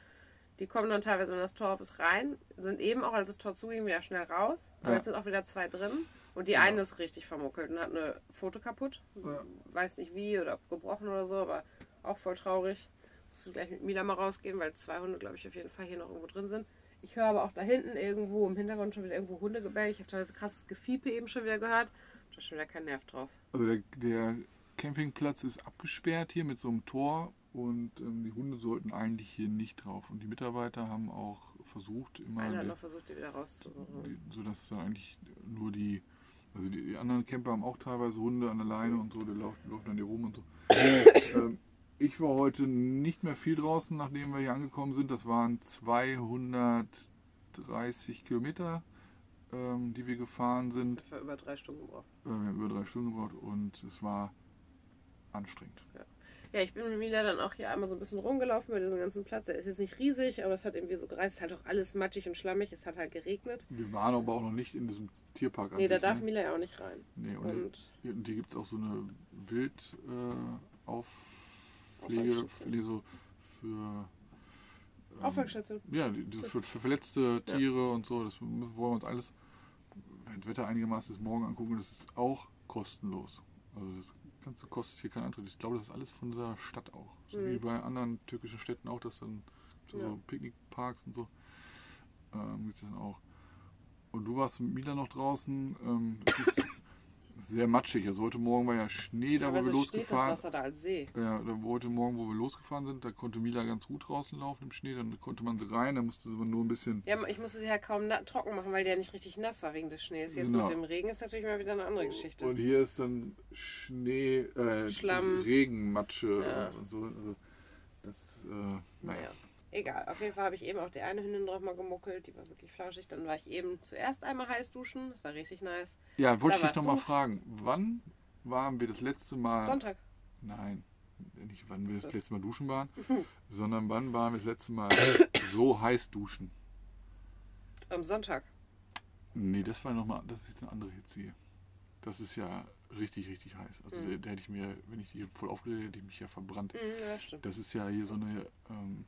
Die 0.60 0.68
kommen 0.68 0.90
dann 0.90 1.02
teilweise, 1.02 1.32
wenn 1.32 1.40
das 1.40 1.54
Tor 1.54 1.70
auf 1.70 1.82
ist, 1.82 2.00
rein. 2.00 2.38
Sind 2.58 2.80
eben 2.82 3.04
auch, 3.04 3.14
als 3.14 3.28
das 3.28 3.38
Tor 3.38 3.56
zuging, 3.56 3.86
wieder 3.86 4.02
schnell 4.02 4.24
raus. 4.24 4.72
Und 4.82 4.90
Ja. 4.90 4.96
jetzt 4.96 5.06
sind 5.06 5.16
auch 5.16 5.26
wieder 5.26 5.44
zwei 5.46 5.68
drin. 5.68 5.92
Und 6.40 6.48
die 6.48 6.54
Genau. 6.54 6.64
eine 6.64 6.82
ist 6.82 7.00
richtig 7.00 7.26
vermuckelt 7.26 7.70
und 7.70 7.80
hat 7.80 7.90
eine 7.90 8.16
Foto 8.32 8.60
kaputt. 8.60 9.02
Ja. 9.16 9.44
Weiß 9.74 9.98
nicht 9.98 10.16
wie 10.16 10.40
oder 10.40 10.58
gebrochen 10.70 11.10
oder 11.10 11.26
so, 11.26 11.36
aber 11.36 11.66
auch 12.02 12.18
voll 12.18 12.36
traurig. 12.36 12.88
Muss 13.46 13.54
gleich 13.54 13.70
mit 13.70 13.84
Mila 13.84 14.04
mal 14.06 14.14
rausgehen, 14.14 14.58
weil 14.58 14.74
zwei 14.74 15.00
Hunde, 15.02 15.20
glaube 15.20 15.36
ich, 15.36 15.46
auf 15.46 15.54
jeden 15.56 15.70
Fall 15.70 15.86
hier 15.86 15.98
noch 15.98 16.08
irgendwo 16.08 16.28
drin 16.28 16.48
sind. 16.48 16.66
Ich 17.02 17.18
höre 17.18 17.26
aber 17.26 17.44
auch 17.44 17.52
da 17.52 17.60
hinten 17.62 17.98
irgendwo 17.98 18.48
im 18.48 18.56
Hintergrund 18.56 18.96
schon 18.96 19.04
wieder 19.04 19.16
irgendwo 19.16 19.42
Hundegebell. 19.42 19.92
Ich 19.92 20.00
habe 20.00 20.08
teilweise 20.10 20.32
krasses 20.32 20.66
Gefiepe 20.68 21.12
eben 21.12 21.28
schon 21.28 21.44
wieder 21.44 21.60
gehört. 21.60 21.90
Da 22.32 22.38
ist 22.38 22.46
schon 22.46 22.58
wieder 22.58 22.66
kein 22.68 22.86
Nerv 22.86 23.04
drauf. 23.04 23.30
Also 23.52 23.66
der, 23.68 23.84
der 23.98 24.36
Campingplatz 24.78 25.44
ist 25.44 25.68
abgesperrt 25.68 26.32
hier 26.32 26.46
mit 26.46 26.58
so 26.58 26.70
einem 26.70 26.86
Tor 26.86 27.34
und 27.52 27.92
ähm, 28.00 28.24
die 28.24 28.32
Hunde 28.32 28.56
sollten 28.56 28.94
eigentlich 28.94 29.30
hier 29.30 29.50
nicht 29.50 29.84
drauf. 29.84 30.10
Und 30.10 30.24
die 30.24 30.28
Mitarbeiter 30.28 30.88
haben 30.88 31.12
auch 31.12 31.42
versucht, 31.66 32.22
immer, 32.22 32.44
Einer 32.44 32.60
hat 32.60 32.68
noch 32.68 32.78
versucht, 32.78 33.10
die 33.10 33.18
wieder 33.18 33.32
rauszuholen. 33.32 34.22
sodass 34.34 34.70
dann 34.70 34.80
eigentlich 34.80 35.18
nur 35.46 35.72
die, 35.74 36.02
also 36.54 36.70
die, 36.70 36.84
die 36.84 36.98
anderen 36.98 37.26
Camper 37.26 37.52
haben 37.52 37.64
auch 37.64 37.78
teilweise 37.78 38.20
Hunde 38.20 38.50
an 38.50 38.58
der 38.58 38.68
Leine 38.68 38.98
und 38.98 39.14
so, 39.14 39.24
die 39.24 39.32
laufen, 39.32 39.70
laufen 39.70 39.86
dann 39.86 39.96
hier 39.96 40.06
rum 40.06 40.26
und 40.26 40.36
so. 40.36 40.44
ähm, 41.36 41.58
ich 42.00 42.20
war 42.22 42.30
heute 42.30 42.68
nicht 42.68 43.24
mehr 43.24 43.36
viel 43.36 43.56
draußen, 43.56 43.96
nachdem 43.98 44.32
wir 44.32 44.40
hier 44.40 44.54
angekommen 44.54 44.94
sind. 44.94 45.12
Das 45.12 45.26
waren 45.26 45.62
230 45.62 48.26
Kilometer, 48.26 48.82
ähm, 49.52 49.94
die 49.94 50.08
wir 50.08 50.16
gefahren 50.16 50.72
sind. 50.72 51.02
Für 51.02 51.20
über 51.20 51.38
drei 51.38 51.58
Stunden 51.58 51.82
gebraucht. 51.82 52.08
Äh, 52.26 52.30
wir 52.30 52.36
haben 52.36 52.56
über 52.56 52.70
drei 52.70 52.86
Stunden 52.86 53.12
gebraucht 53.12 53.36
und 53.42 53.84
es 53.84 54.02
war 54.02 54.34
anstrengend. 55.34 55.82
Ja, 56.52 56.62
ich 56.62 56.74
bin 56.74 56.90
mit 56.90 56.98
Mila 56.98 57.22
dann 57.22 57.40
auch 57.40 57.54
hier 57.54 57.70
einmal 57.70 57.88
so 57.88 57.96
ein 57.96 58.00
bisschen 58.00 58.18
rumgelaufen 58.18 58.74
bei 58.74 58.80
diesem 58.80 58.98
ganzen 58.98 59.24
Platz. 59.24 59.46
Der 59.46 59.60
ist 59.60 59.68
jetzt 59.68 59.78
nicht 59.78 60.00
riesig, 60.00 60.44
aber 60.44 60.56
es 60.56 60.66
hat 60.66 60.74
irgendwie 60.74 60.96
so 60.96 61.06
gereizt. 61.06 61.34
Es 61.34 61.36
ist 61.36 61.42
halt 61.42 61.54
auch 61.54 61.64
alles 61.66 61.94
matschig 61.94 62.28
und 62.28 62.36
schlammig. 62.36 62.74
Es 62.74 62.88
hat 62.88 62.98
halt 62.98 63.12
geregnet. 63.12 63.68
Wir 63.70 63.94
waren 63.94 64.16
aber 64.16 64.34
auch 64.34 64.42
noch 64.42 64.52
nicht 64.52 64.74
in 64.74 64.88
diesem 64.88 65.10
Tierpark. 65.34 65.76
Nee, 65.76 65.88
da 65.88 65.96
sich, 65.96 66.02
darf 66.02 66.20
ne? 66.20 66.26
Mila 66.26 66.42
ja 66.42 66.54
auch 66.54 66.58
nicht 66.58 66.80
rein. 66.80 67.00
Nee, 67.16 67.36
und, 67.36 67.46
Und 67.46 67.92
hier, 68.02 68.14
hier 68.14 68.36
gibt 68.36 68.52
es 68.52 68.58
auch 68.58 68.66
so 68.66 68.76
eine 68.78 69.10
Wild 69.48 69.98
äh, 70.08 70.34
so 72.82 73.04
für, 73.62 73.66
ähm, 73.68 74.06
Aufwachstation. 75.22 75.82
ja, 75.92 76.10
die, 76.10 76.24
die, 76.24 76.38
für, 76.40 76.62
für 76.62 76.80
verletzte 76.80 77.42
Tiere 77.46 77.92
und 77.92 78.06
so. 78.06 78.24
Das 78.24 78.42
wollen 78.42 78.62
wir 78.76 78.90
uns 78.90 79.04
alles, 79.04 79.34
wenn 80.26 80.40
das 80.42 80.50
Wetter 80.50 80.68
einigermaßen 80.68 81.14
ist, 81.16 81.22
morgen 81.22 81.46
angucken. 81.46 81.78
Das 81.78 81.92
ist 81.92 82.18
auch 82.18 82.50
kostenlos. 82.68 83.42
Also 83.76 83.88
das 83.98 84.14
Ganze 84.44 84.68
kostet 84.68 85.00
hier 85.02 85.10
keinen 85.10 85.26
Eintritt. 85.26 85.48
Ich 85.50 85.60
glaube, 85.60 85.76
das 85.76 85.86
ist 85.86 85.92
alles 85.92 86.12
von 86.12 86.32
der 86.32 86.56
Stadt 86.58 86.94
auch. 86.94 87.16
So 87.30 87.38
Mhm. 87.38 87.52
wie 87.52 87.60
bei 87.60 87.80
anderen 87.82 88.20
türkischen 88.26 88.60
Städten 88.60 88.88
auch, 88.88 89.00
dass 89.00 89.20
dann 89.20 89.44
so 89.92 90.00
Ja. 90.00 90.18
Picknickparks 90.28 91.02
und 91.06 91.16
so 91.16 91.28
ähm, 92.34 92.64
gibt 92.66 92.76
es 92.76 92.82
dann 92.82 92.96
auch. 92.96 93.20
Und 94.12 94.26
du 94.26 94.36
warst 94.38 94.60
mit 94.60 94.74
Mila 94.74 94.96
noch 94.96 95.08
draußen. 95.08 95.76
Ähm, 95.84 96.20
es 96.26 96.40
ist 96.48 96.66
sehr 97.48 97.68
matschig. 97.68 98.08
Also 98.08 98.24
heute 98.24 98.38
Morgen 98.38 98.68
war 98.68 98.76
ja 98.76 98.90
Schnee, 98.90 99.38
da 99.38 99.52
wo 99.52 99.64
wir 99.64 99.72
losgefahren 99.72 100.34
Wasser 100.34 100.52
da 100.52 100.62
als 100.62 100.82
See. 100.82 101.08
ja, 101.16 101.40
da 101.40 101.62
wo 101.62 101.72
heute 101.74 101.90
Morgen, 101.90 102.18
wo 102.18 102.28
wir 102.28 102.36
losgefahren 102.36 102.86
sind, 102.86 103.06
da 103.06 103.12
konnte 103.12 103.40
Mila 103.40 103.64
ganz 103.64 103.88
gut 103.88 104.08
draußen 104.08 104.38
laufen 104.40 104.66
im 104.66 104.72
Schnee. 104.72 104.96
Dann 104.96 105.20
konnte 105.22 105.44
man 105.44 105.58
sie 105.60 105.66
rein, 105.72 105.96
da 105.96 106.02
musste 106.02 106.28
man 106.30 106.50
nur 106.50 106.64
ein 106.64 106.68
bisschen. 106.68 107.04
Ja, 107.06 107.24
ich 107.28 107.40
musste 107.40 107.60
sie 107.60 107.70
halt 107.70 107.82
kaum 107.84 108.10
trocken 108.26 108.56
machen, 108.56 108.72
weil 108.72 108.86
ja 108.86 108.96
nicht 108.96 109.14
richtig 109.14 109.38
nass 109.38 109.62
war 109.64 109.74
wegen 109.74 109.90
des 109.90 110.04
Schnees. 110.04 110.36
Jetzt 110.36 110.52
Genau. 110.52 110.64
mit 110.64 110.72
dem 110.74 110.84
Regen 110.84 111.10
ist 111.10 111.22
natürlich 111.22 111.46
mal 111.46 111.60
wieder 111.60 111.74
eine 111.74 111.86
andere 111.86 112.08
Geschichte. 112.08 112.48
Und 112.48 112.58
hier 112.58 112.80
ist 112.80 113.00
dann 113.00 113.36
Schnee, 113.52 114.40
äh, 114.40 114.90
Schlamm. 114.90 115.42
Regenmatsche 115.42 116.44
Ja. 116.44 116.70
und 116.80 116.90
so. 116.90 117.04
Also 117.04 117.36
das, 118.04 118.46
äh, 118.46 118.50
naja. 118.50 118.82
Naja. 119.02 119.32
Egal, 119.72 120.08
auf 120.08 120.20
jeden 120.20 120.34
Fall 120.34 120.46
habe 120.46 120.56
ich 120.56 120.64
eben 120.66 120.80
auch 120.80 120.90
die 120.90 121.02
eine 121.02 121.22
Hündin 121.22 121.46
drauf 121.46 121.62
mal 121.62 121.76
gemuckelt, 121.76 122.26
die 122.26 122.36
war 122.36 122.48
wirklich 122.50 122.72
flauschig. 122.72 123.08
Dann 123.08 123.26
war 123.28 123.36
ich 123.36 123.50
eben 123.50 123.80
zuerst 123.84 124.24
einmal 124.24 124.48
heiß 124.50 124.72
duschen, 124.72 125.12
das 125.12 125.24
war 125.24 125.34
richtig 125.34 125.62
nice. 125.62 125.94
Ja, 126.18 126.42
wollte 126.42 126.54
Da 126.54 126.56
ich 126.56 126.56
dich 126.56 126.64
warst 126.64 126.76
noch 126.78 126.84
mal 126.84 126.96
du. 126.96 127.02
fragen, 127.02 127.44
wann 127.46 128.02
waren 128.44 128.80
wir 128.80 128.88
das 128.88 129.02
letzte 129.02 129.36
Mal. 129.36 129.66
Sonntag. 129.68 129.98
Nein, 130.42 130.84
nicht 131.48 131.70
wann 131.70 131.88
wir 131.88 132.00
das 132.02 132.12
letzte 132.12 132.34
Mal 132.34 132.40
duschen 132.42 132.68
waren, 132.68 132.90
sondern 133.50 133.90
wann 133.90 134.12
waren 134.12 134.34
wir 134.34 134.38
das 134.40 134.48
letzte 134.48 134.72
Mal 134.72 134.90
so 135.52 135.80
heiß 135.80 136.10
duschen. 136.10 136.50
Am 137.90 138.04
Sonntag. 138.04 138.44
Nee, 139.36 139.64
das 139.64 139.84
war 139.86 139.94
nochmal, 139.94 140.24
das 140.28 140.42
ist 140.42 140.50
jetzt 140.50 140.64
eine 140.64 140.72
andere 140.72 140.92
Hitze 140.92 141.22
hier. 141.22 141.34
Das 142.02 142.20
ist 142.20 142.36
ja 142.36 142.66
richtig, 142.98 143.28
richtig 143.28 143.56
heiß. 143.56 143.84
Also 143.86 144.02
Mhm. 144.02 144.22
da, 144.22 144.30
hätte 144.32 144.42
ich 144.42 144.50
mir, 144.50 144.76
wenn 144.88 145.00
ich 145.00 145.12
die 145.12 145.28
voll 145.36 145.50
aufgedreht 145.50 145.80
hätte, 145.80 145.88
hätte 145.90 146.00
ich 146.00 146.06
mich 146.06 146.20
ja 146.20 146.28
verbrannt. 146.28 146.74
Mhm, 146.74 146.80
ja, 147.08 147.20
stimmt. 147.20 147.46
Das 147.46 147.58
ist 147.58 147.74
ja 147.74 147.88
hier 147.90 148.06
so 148.08 148.16
eine 148.16 148.46
ähm, 148.70 149.06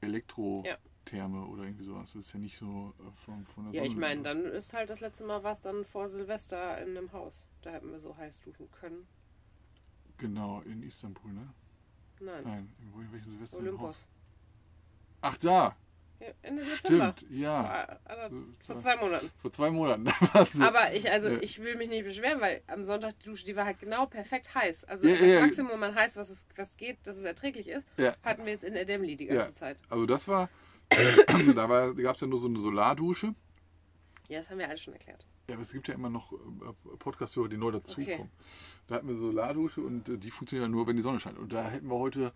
Elektrotherme 0.00 1.46
oder 1.46 1.64
irgendwie 1.64 1.84
sowas. 1.84 2.12
Das 2.12 2.26
ist 2.26 2.32
ja 2.32 2.40
nicht 2.40 2.56
so 2.58 2.94
äh, 3.00 3.10
von, 3.16 3.44
von 3.44 3.64
der 3.64 3.74
Ja, 3.74 3.80
Sonne. 3.82 3.92
ich 3.92 3.96
meine, 3.96 4.22
dann 4.22 4.44
ist 4.46 4.72
halt 4.72 4.90
das 4.90 5.00
letzte 5.00 5.24
Mal 5.24 5.42
was 5.44 5.60
dann 5.62 5.84
vor 5.84 6.08
Silvester 6.08 6.78
in 6.82 6.96
einem 6.96 7.12
Haus. 7.12 7.48
Da 7.62 7.70
hätten 7.70 7.90
wir 7.90 7.98
so 8.00 8.16
heiß 8.16 8.40
duschen 8.40 8.70
können. 8.70 9.06
Genau, 10.18 10.60
in 10.62 10.82
Istanbul, 10.82 11.32
ne? 11.32 11.48
Nein, 12.20 12.44
Nein, 12.44 12.68
in 12.82 13.12
welchem 13.12 13.30
Silvester? 13.32 13.58
Olympus. 13.58 14.06
Ach 15.20 15.36
da, 15.36 15.52
Ja, 15.52 15.76
Ende 16.42 16.64
Dezember. 16.64 17.14
stimmt, 17.16 17.30
ja. 17.38 17.98
Vor, 18.06 18.16
äh, 18.16 18.30
So, 18.30 18.36
vor 18.66 18.74
so. 18.76 18.80
zwei 18.82 18.96
Monaten. 18.96 19.30
Vor 19.40 19.52
zwei 19.52 19.70
Monaten. 19.70 20.06
Also, 20.32 20.62
Aber 20.64 20.92
ich, 20.94 21.10
also 21.10 21.30
Ja. 21.30 21.38
ich 21.40 21.62
will 21.62 21.76
mich 21.76 21.88
nicht 21.88 22.04
beschweren, 22.04 22.40
weil 22.40 22.62
am 22.66 22.84
Sonntag 22.84 23.18
die 23.20 23.26
Dusche, 23.26 23.44
die 23.44 23.54
war 23.56 23.64
halt 23.64 23.78
genau 23.78 24.06
perfekt 24.06 24.54
heiß. 24.54 24.84
Also 24.84 25.06
Ja, 25.08 25.16
das 25.16 25.26
ja. 25.26 25.40
Maximum 25.40 25.82
an 25.82 25.94
heiß, 25.94 26.16
was 26.16 26.28
es 26.30 26.44
was 26.56 26.76
geht, 26.76 26.98
dass 27.06 27.16
es 27.16 27.24
erträglich 27.24 27.68
ist, 27.68 27.86
ja, 27.96 28.14
hatten 28.24 28.44
wir 28.44 28.52
jetzt 28.52 28.64
in 28.64 28.74
der 28.74 28.84
Demli 28.84 29.16
die 29.16 29.26
ganze 29.26 29.48
Ja. 29.50 29.54
Zeit. 29.54 29.78
also 29.88 30.06
das 30.06 30.26
war, 30.28 30.48
da, 31.54 31.68
war- 31.68 31.94
gab 31.94 32.14
es 32.16 32.20
ja 32.20 32.26
nur 32.26 32.40
so 32.40 32.48
eine 32.48 32.58
Solardusche. 32.60 33.34
Ja, 34.28 34.38
das 34.40 34.50
haben 34.50 34.58
wir 34.58 34.68
alle 34.68 34.78
schon 34.78 34.92
erklärt. 34.94 35.24
Ja, 35.48 35.54
aber 35.54 35.62
es 35.62 35.72
gibt 35.72 35.88
ja 35.88 35.94
immer 35.94 36.10
noch 36.10 36.32
äh, 36.32 36.36
Podcast-Hörer, 36.98 37.48
die 37.48 37.56
neu 37.56 37.70
dazukommen. 37.70 38.28
Da 38.86 38.96
hatten 38.96 39.08
wir 39.08 39.16
Solardusche 39.16 39.80
und 39.80 40.06
äh, 40.08 40.18
die 40.18 40.30
funktionieren 40.30 40.70
ja 40.70 40.76
nur, 40.76 40.86
wenn 40.86 40.96
die 40.96 41.02
Sonne 41.02 41.20
scheint. 41.20 41.38
Und 41.38 41.52
da 41.52 41.70
hätten 41.70 41.88
wir 41.88 41.96
heute 41.96 42.32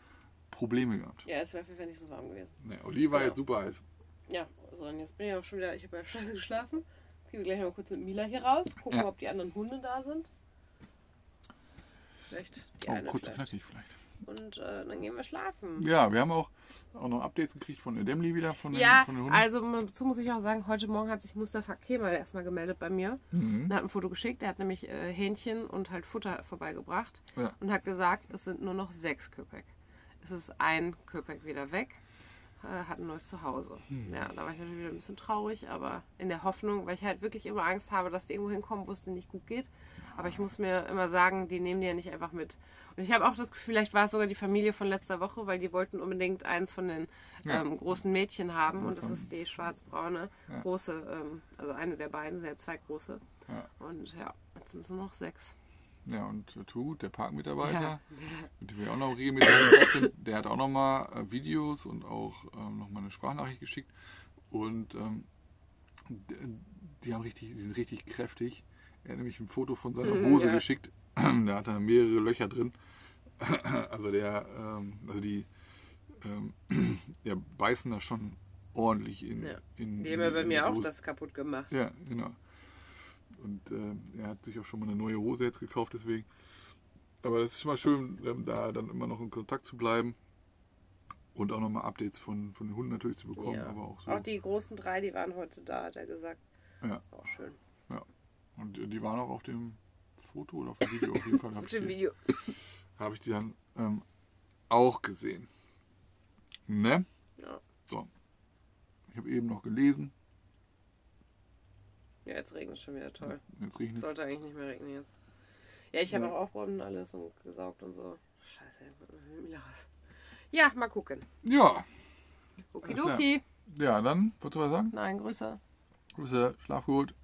Probleme 0.52 0.98
gehabt. 0.98 1.24
Ja, 1.26 1.38
es 1.40 1.52
wäre 1.52 1.62
auf 1.62 1.68
jeden 1.68 1.78
Fall 1.78 1.88
nicht 1.88 1.98
so 2.00 2.08
warm 2.08 2.28
gewesen. 2.28 2.50
Nee, 2.64 2.78
Oli 2.84 3.10
war 3.10 3.20
Ja. 3.20 3.26
jetzt 3.26 3.36
super 3.36 3.62
heiß. 3.64 3.82
Ja, 4.28 4.46
so 4.78 4.86
und 4.86 5.00
jetzt 5.00 5.16
bin 5.18 5.26
ich 5.28 5.34
auch 5.34 5.42
schon 5.44 5.58
wieder, 5.58 5.74
ich 5.74 5.82
habe 5.84 5.96
ja 5.96 6.04
scheiße 6.04 6.32
geschlafen. 6.32 6.84
Gehen 7.30 7.40
wir 7.40 7.44
gleich 7.44 7.58
noch 7.58 7.66
mal 7.66 7.72
kurz 7.72 7.90
mit 7.90 8.00
Mila 8.00 8.24
hier 8.24 8.42
raus, 8.44 8.66
gucken, 8.82 9.00
Ja. 9.00 9.06
ob 9.08 9.18
die 9.18 9.28
anderen 9.28 9.54
Hunde 9.54 9.80
da 9.82 10.02
sind. 10.02 10.30
Vielleicht 12.28 12.56
die 12.82 12.88
Oh, 12.88 12.92
eine 12.92 13.08
kurz 13.08 13.24
vielleicht. 13.24 13.36
knackig 13.36 13.64
vielleicht. 13.64 13.88
Und 14.24 14.58
äh, 14.58 14.84
dann 14.86 15.00
gehen 15.00 15.16
wir 15.16 15.24
schlafen. 15.24 15.82
Ja, 15.82 16.12
wir 16.12 16.20
haben 16.20 16.30
auch, 16.30 16.48
auch 16.94 17.08
noch 17.08 17.22
Updates 17.22 17.54
gekriegt 17.54 17.80
von 17.80 17.96
der 17.96 18.04
Demli 18.04 18.34
wieder, 18.36 18.54
von 18.54 18.72
den, 18.72 18.80
Ja, 18.80 19.02
von 19.04 19.16
den 19.16 19.24
Hunden. 19.24 19.34
also 19.36 19.60
dazu 19.80 20.04
muss 20.04 20.18
ich 20.18 20.30
auch 20.30 20.40
sagen, 20.40 20.66
heute 20.68 20.86
Morgen 20.86 21.10
hat 21.10 21.22
sich 21.22 21.34
Mustafa 21.34 21.74
Kemal 21.74 22.12
erstmal 22.14 22.44
gemeldet 22.44 22.78
bei 22.78 22.88
mir. 22.88 23.18
Mhm. 23.32 23.66
Er 23.68 23.78
hat 23.78 23.82
ein 23.82 23.88
Foto 23.88 24.08
geschickt, 24.08 24.42
er 24.42 24.48
hat 24.50 24.60
nämlich 24.60 24.88
äh, 24.88 25.12
Hähnchen 25.12 25.66
und 25.66 25.90
halt 25.90 26.06
Futter 26.06 26.40
vorbeigebracht 26.44 27.20
Ja. 27.36 27.52
und 27.58 27.72
hat 27.72 27.84
gesagt, 27.84 28.32
es 28.32 28.44
sind 28.44 28.62
nur 28.62 28.74
noch 28.74 28.92
sechs 28.92 29.28
Köpek. 29.32 29.64
Es 30.24 30.30
ist 30.30 30.52
ein 30.60 30.94
Köpek 31.06 31.44
wieder 31.44 31.72
weg, 31.72 31.90
äh, 32.64 32.84
hat 32.88 32.98
ein 32.98 33.06
neues 33.06 33.28
Zuhause. 33.28 33.76
Hm. 33.88 34.12
Ja, 34.14 34.28
da 34.28 34.44
war 34.44 34.50
ich 34.52 34.58
natürlich 34.58 34.78
wieder 34.80 34.88
ein 34.90 34.96
bisschen 34.96 35.16
traurig, 35.16 35.68
aber 35.68 36.02
in 36.18 36.28
der 36.28 36.42
Hoffnung, 36.44 36.86
weil 36.86 36.94
ich 36.94 37.02
halt 37.04 37.22
wirklich 37.22 37.46
immer 37.46 37.64
Angst 37.64 37.90
habe, 37.90 38.10
dass 38.10 38.26
die 38.26 38.34
irgendwo 38.34 38.50
hinkommen, 38.52 38.86
wo 38.86 38.92
es 38.92 39.02
denen 39.02 39.16
nicht 39.16 39.28
gut 39.28 39.46
geht. 39.46 39.68
Aber 40.16 40.28
ich 40.28 40.38
muss 40.38 40.58
mir 40.58 40.86
immer 40.86 41.08
sagen, 41.08 41.48
die 41.48 41.58
nehmen 41.60 41.80
die 41.80 41.86
ja 41.86 41.94
nicht 41.94 42.12
einfach 42.12 42.32
mit. 42.32 42.58
Und 42.96 43.02
ich 43.02 43.10
habe 43.12 43.26
auch 43.26 43.34
das 43.34 43.50
Gefühl, 43.50 43.72
vielleicht 43.74 43.94
war 43.94 44.04
es 44.04 44.10
sogar 44.10 44.26
die 44.26 44.34
Familie 44.34 44.72
von 44.74 44.86
letzter 44.86 45.18
Woche, 45.20 45.46
weil 45.46 45.58
die 45.58 45.72
wollten 45.72 46.00
unbedingt 46.00 46.44
eins 46.44 46.70
von 46.72 46.88
den 46.88 47.08
Ja. 47.44 47.62
ähm, 47.62 47.78
großen 47.78 48.12
Mädchen 48.12 48.54
haben. 48.54 48.84
Und 48.86 48.96
Das 48.98 49.08
ist 49.10 49.32
die 49.32 49.46
schwarz-braune, 49.46 50.28
Ja. 50.48 50.60
große, 50.60 50.92
ähm, 51.10 51.42
also 51.56 51.72
eine 51.72 51.96
der 51.96 52.10
beiden, 52.10 52.40
sehr 52.42 52.56
zwei 52.58 52.76
große. 52.76 53.18
Ja. 53.48 53.86
Und 53.86 54.12
ja, 54.14 54.34
jetzt 54.58 54.72
sind 54.72 54.82
es 54.84 54.90
nur 54.90 55.04
noch 55.04 55.14
sechs. 55.14 55.54
Ja, 56.06 56.26
und 56.26 56.56
äh, 56.56 56.64
Tut, 56.64 57.02
der 57.02 57.10
Parkmitarbeiter, 57.10 58.00
mit 58.60 58.70
dem 58.70 58.78
wir 58.78 58.92
auch 58.92 58.96
noch 58.96 59.16
regelmäßig 59.16 59.52
sind, 59.92 60.12
der 60.16 60.36
hat 60.36 60.46
auch 60.46 60.56
nochmal 60.56 61.08
äh, 61.14 61.30
Videos 61.30 61.86
und 61.86 62.04
auch 62.04 62.44
ähm, 62.56 62.78
nochmal 62.78 63.02
eine 63.02 63.10
Sprachnachricht 63.12 63.60
geschickt. 63.60 63.90
Und 64.50 64.94
ähm, 64.96 65.24
die, 67.04 67.14
haben 67.14 67.22
richtig, 67.22 67.48
die 67.54 67.62
sind 67.62 67.76
richtig 67.76 68.04
kräftig. 68.06 68.64
Er 69.04 69.12
hat 69.12 69.18
nämlich 69.18 69.38
ein 69.40 69.48
Foto 69.48 69.74
von 69.74 69.94
seiner 69.94 70.14
Mhm, 70.14 70.26
Hose 70.26 70.46
ja. 70.48 70.54
geschickt. 70.54 70.90
Da 71.14 71.56
hat 71.56 71.68
er 71.68 71.78
mehrere 71.80 72.20
Löcher 72.20 72.48
drin. 72.48 72.72
Also 73.90 74.10
der, 74.10 74.46
ähm, 74.56 74.98
also 75.06 75.20
die 75.20 75.44
ähm, 76.24 76.52
ja, 77.24 77.34
beißen 77.58 77.90
da 77.90 78.00
schon 78.00 78.32
ordentlich 78.74 79.24
in. 79.24 79.42
Ja. 79.42 79.58
in 79.76 80.04
Die 80.04 80.12
haben 80.12 80.20
ja 80.20 80.30
bei 80.30 80.44
mir 80.44 80.66
auch 80.66 80.80
das 80.80 81.02
kaputt 81.02 81.34
gemacht. 81.34 81.70
Ja, 81.72 81.90
genau. 82.08 82.30
Und 83.42 83.70
ähm, 83.70 84.00
er 84.18 84.28
hat 84.28 84.44
sich 84.44 84.58
auch 84.58 84.64
schon 84.64 84.80
mal 84.80 84.86
eine 84.86 84.96
neue 84.96 85.18
Hose 85.18 85.44
jetzt 85.44 85.58
gekauft, 85.60 85.94
deswegen. 85.94 86.24
Aber 87.22 87.38
es 87.38 87.52
ist 87.52 87.60
schon 87.60 87.70
mal 87.70 87.76
schön, 87.76 88.18
ähm, 88.24 88.44
da 88.44 88.72
dann 88.72 88.88
immer 88.88 89.06
noch 89.06 89.20
in 89.20 89.30
Kontakt 89.30 89.64
zu 89.64 89.76
bleiben. 89.76 90.14
Und 91.34 91.50
auch 91.50 91.60
nochmal 91.60 91.84
Updates 91.84 92.18
von, 92.18 92.52
von 92.52 92.66
den 92.68 92.76
Hunden 92.76 92.92
natürlich 92.92 93.16
zu 93.16 93.26
bekommen. 93.28 93.54
Ja. 93.54 93.66
Aber 93.66 93.82
auch 93.88 94.00
so. 94.02 94.10
Auch 94.10 94.20
die 94.22 94.38
großen 94.38 94.76
drei, 94.76 95.00
die 95.00 95.14
waren 95.14 95.34
heute 95.34 95.62
da, 95.62 95.84
hat 95.84 95.96
er 95.96 96.06
gesagt. 96.06 96.40
Ja. 96.82 97.02
Auch 97.10 97.26
schön. 97.26 97.52
Und 98.58 98.76
äh, 98.78 98.86
die 98.86 99.00
waren 99.00 99.18
auch 99.18 99.30
auf 99.30 99.42
dem 99.42 99.72
Foto 100.32 100.58
oder 100.58 100.72
auf 100.72 100.78
dem 100.78 100.90
Video 100.92 101.12
auf 101.14 101.24
jeden 101.24 101.38
Fall. 101.38 101.50
Habe 101.54 101.60
Auf 101.60 101.64
ich, 101.66 101.70
dem 101.72 101.84
die- 101.88 101.94
Video. 101.94 102.12
hab 102.98 103.12
ich 103.14 103.20
die 103.20 103.30
dann 103.30 103.54
ähm, 103.78 104.02
auch 104.68 105.00
gesehen. 105.00 105.48
Ne? 106.66 107.06
Ja. 107.38 107.60
So. 107.86 108.06
Ich 109.10 109.16
habe 109.16 109.30
eben 109.30 109.46
noch 109.46 109.62
gelesen. 109.62 110.12
Ja, 112.24 112.34
jetzt 112.34 112.54
regnet 112.54 112.76
es 112.76 112.82
schon 112.82 112.94
wieder 112.94 113.12
toll. 113.12 113.40
Jetzt 113.60 113.78
regnet 113.80 113.96
es. 113.96 114.00
Sollte 114.02 114.22
eigentlich 114.22 114.40
nicht 114.40 114.54
mehr 114.56 114.68
regnen 114.68 114.94
jetzt. 114.94 115.10
Ja, 115.92 116.00
ich 116.00 116.14
habe 116.14 116.24
Ja. 116.26 116.32
auch 116.32 116.40
aufgeräumt 116.42 116.72
und 116.74 116.80
alles 116.80 117.14
und 117.14 117.32
gesaugt 117.42 117.82
und 117.82 117.92
so. 117.94 118.18
Scheiße, 118.40 118.84
mit 119.00 119.42
Mila 119.42 119.58
raus. 119.58 119.86
Ja, 120.50 120.70
mal 120.74 120.88
gucken. 120.88 121.24
Ja. 121.42 121.84
Okidoki. 122.72 123.42
Ja, 123.78 124.00
dann, 124.00 124.32
wolltest 124.40 124.56
du 124.56 124.60
was 124.60 124.70
sagen? 124.70 124.90
Nein, 124.92 125.18
Grüße. 125.18 125.58
Grüße, 126.14 126.54
schlaf 126.64 126.84
gut. 126.86 127.14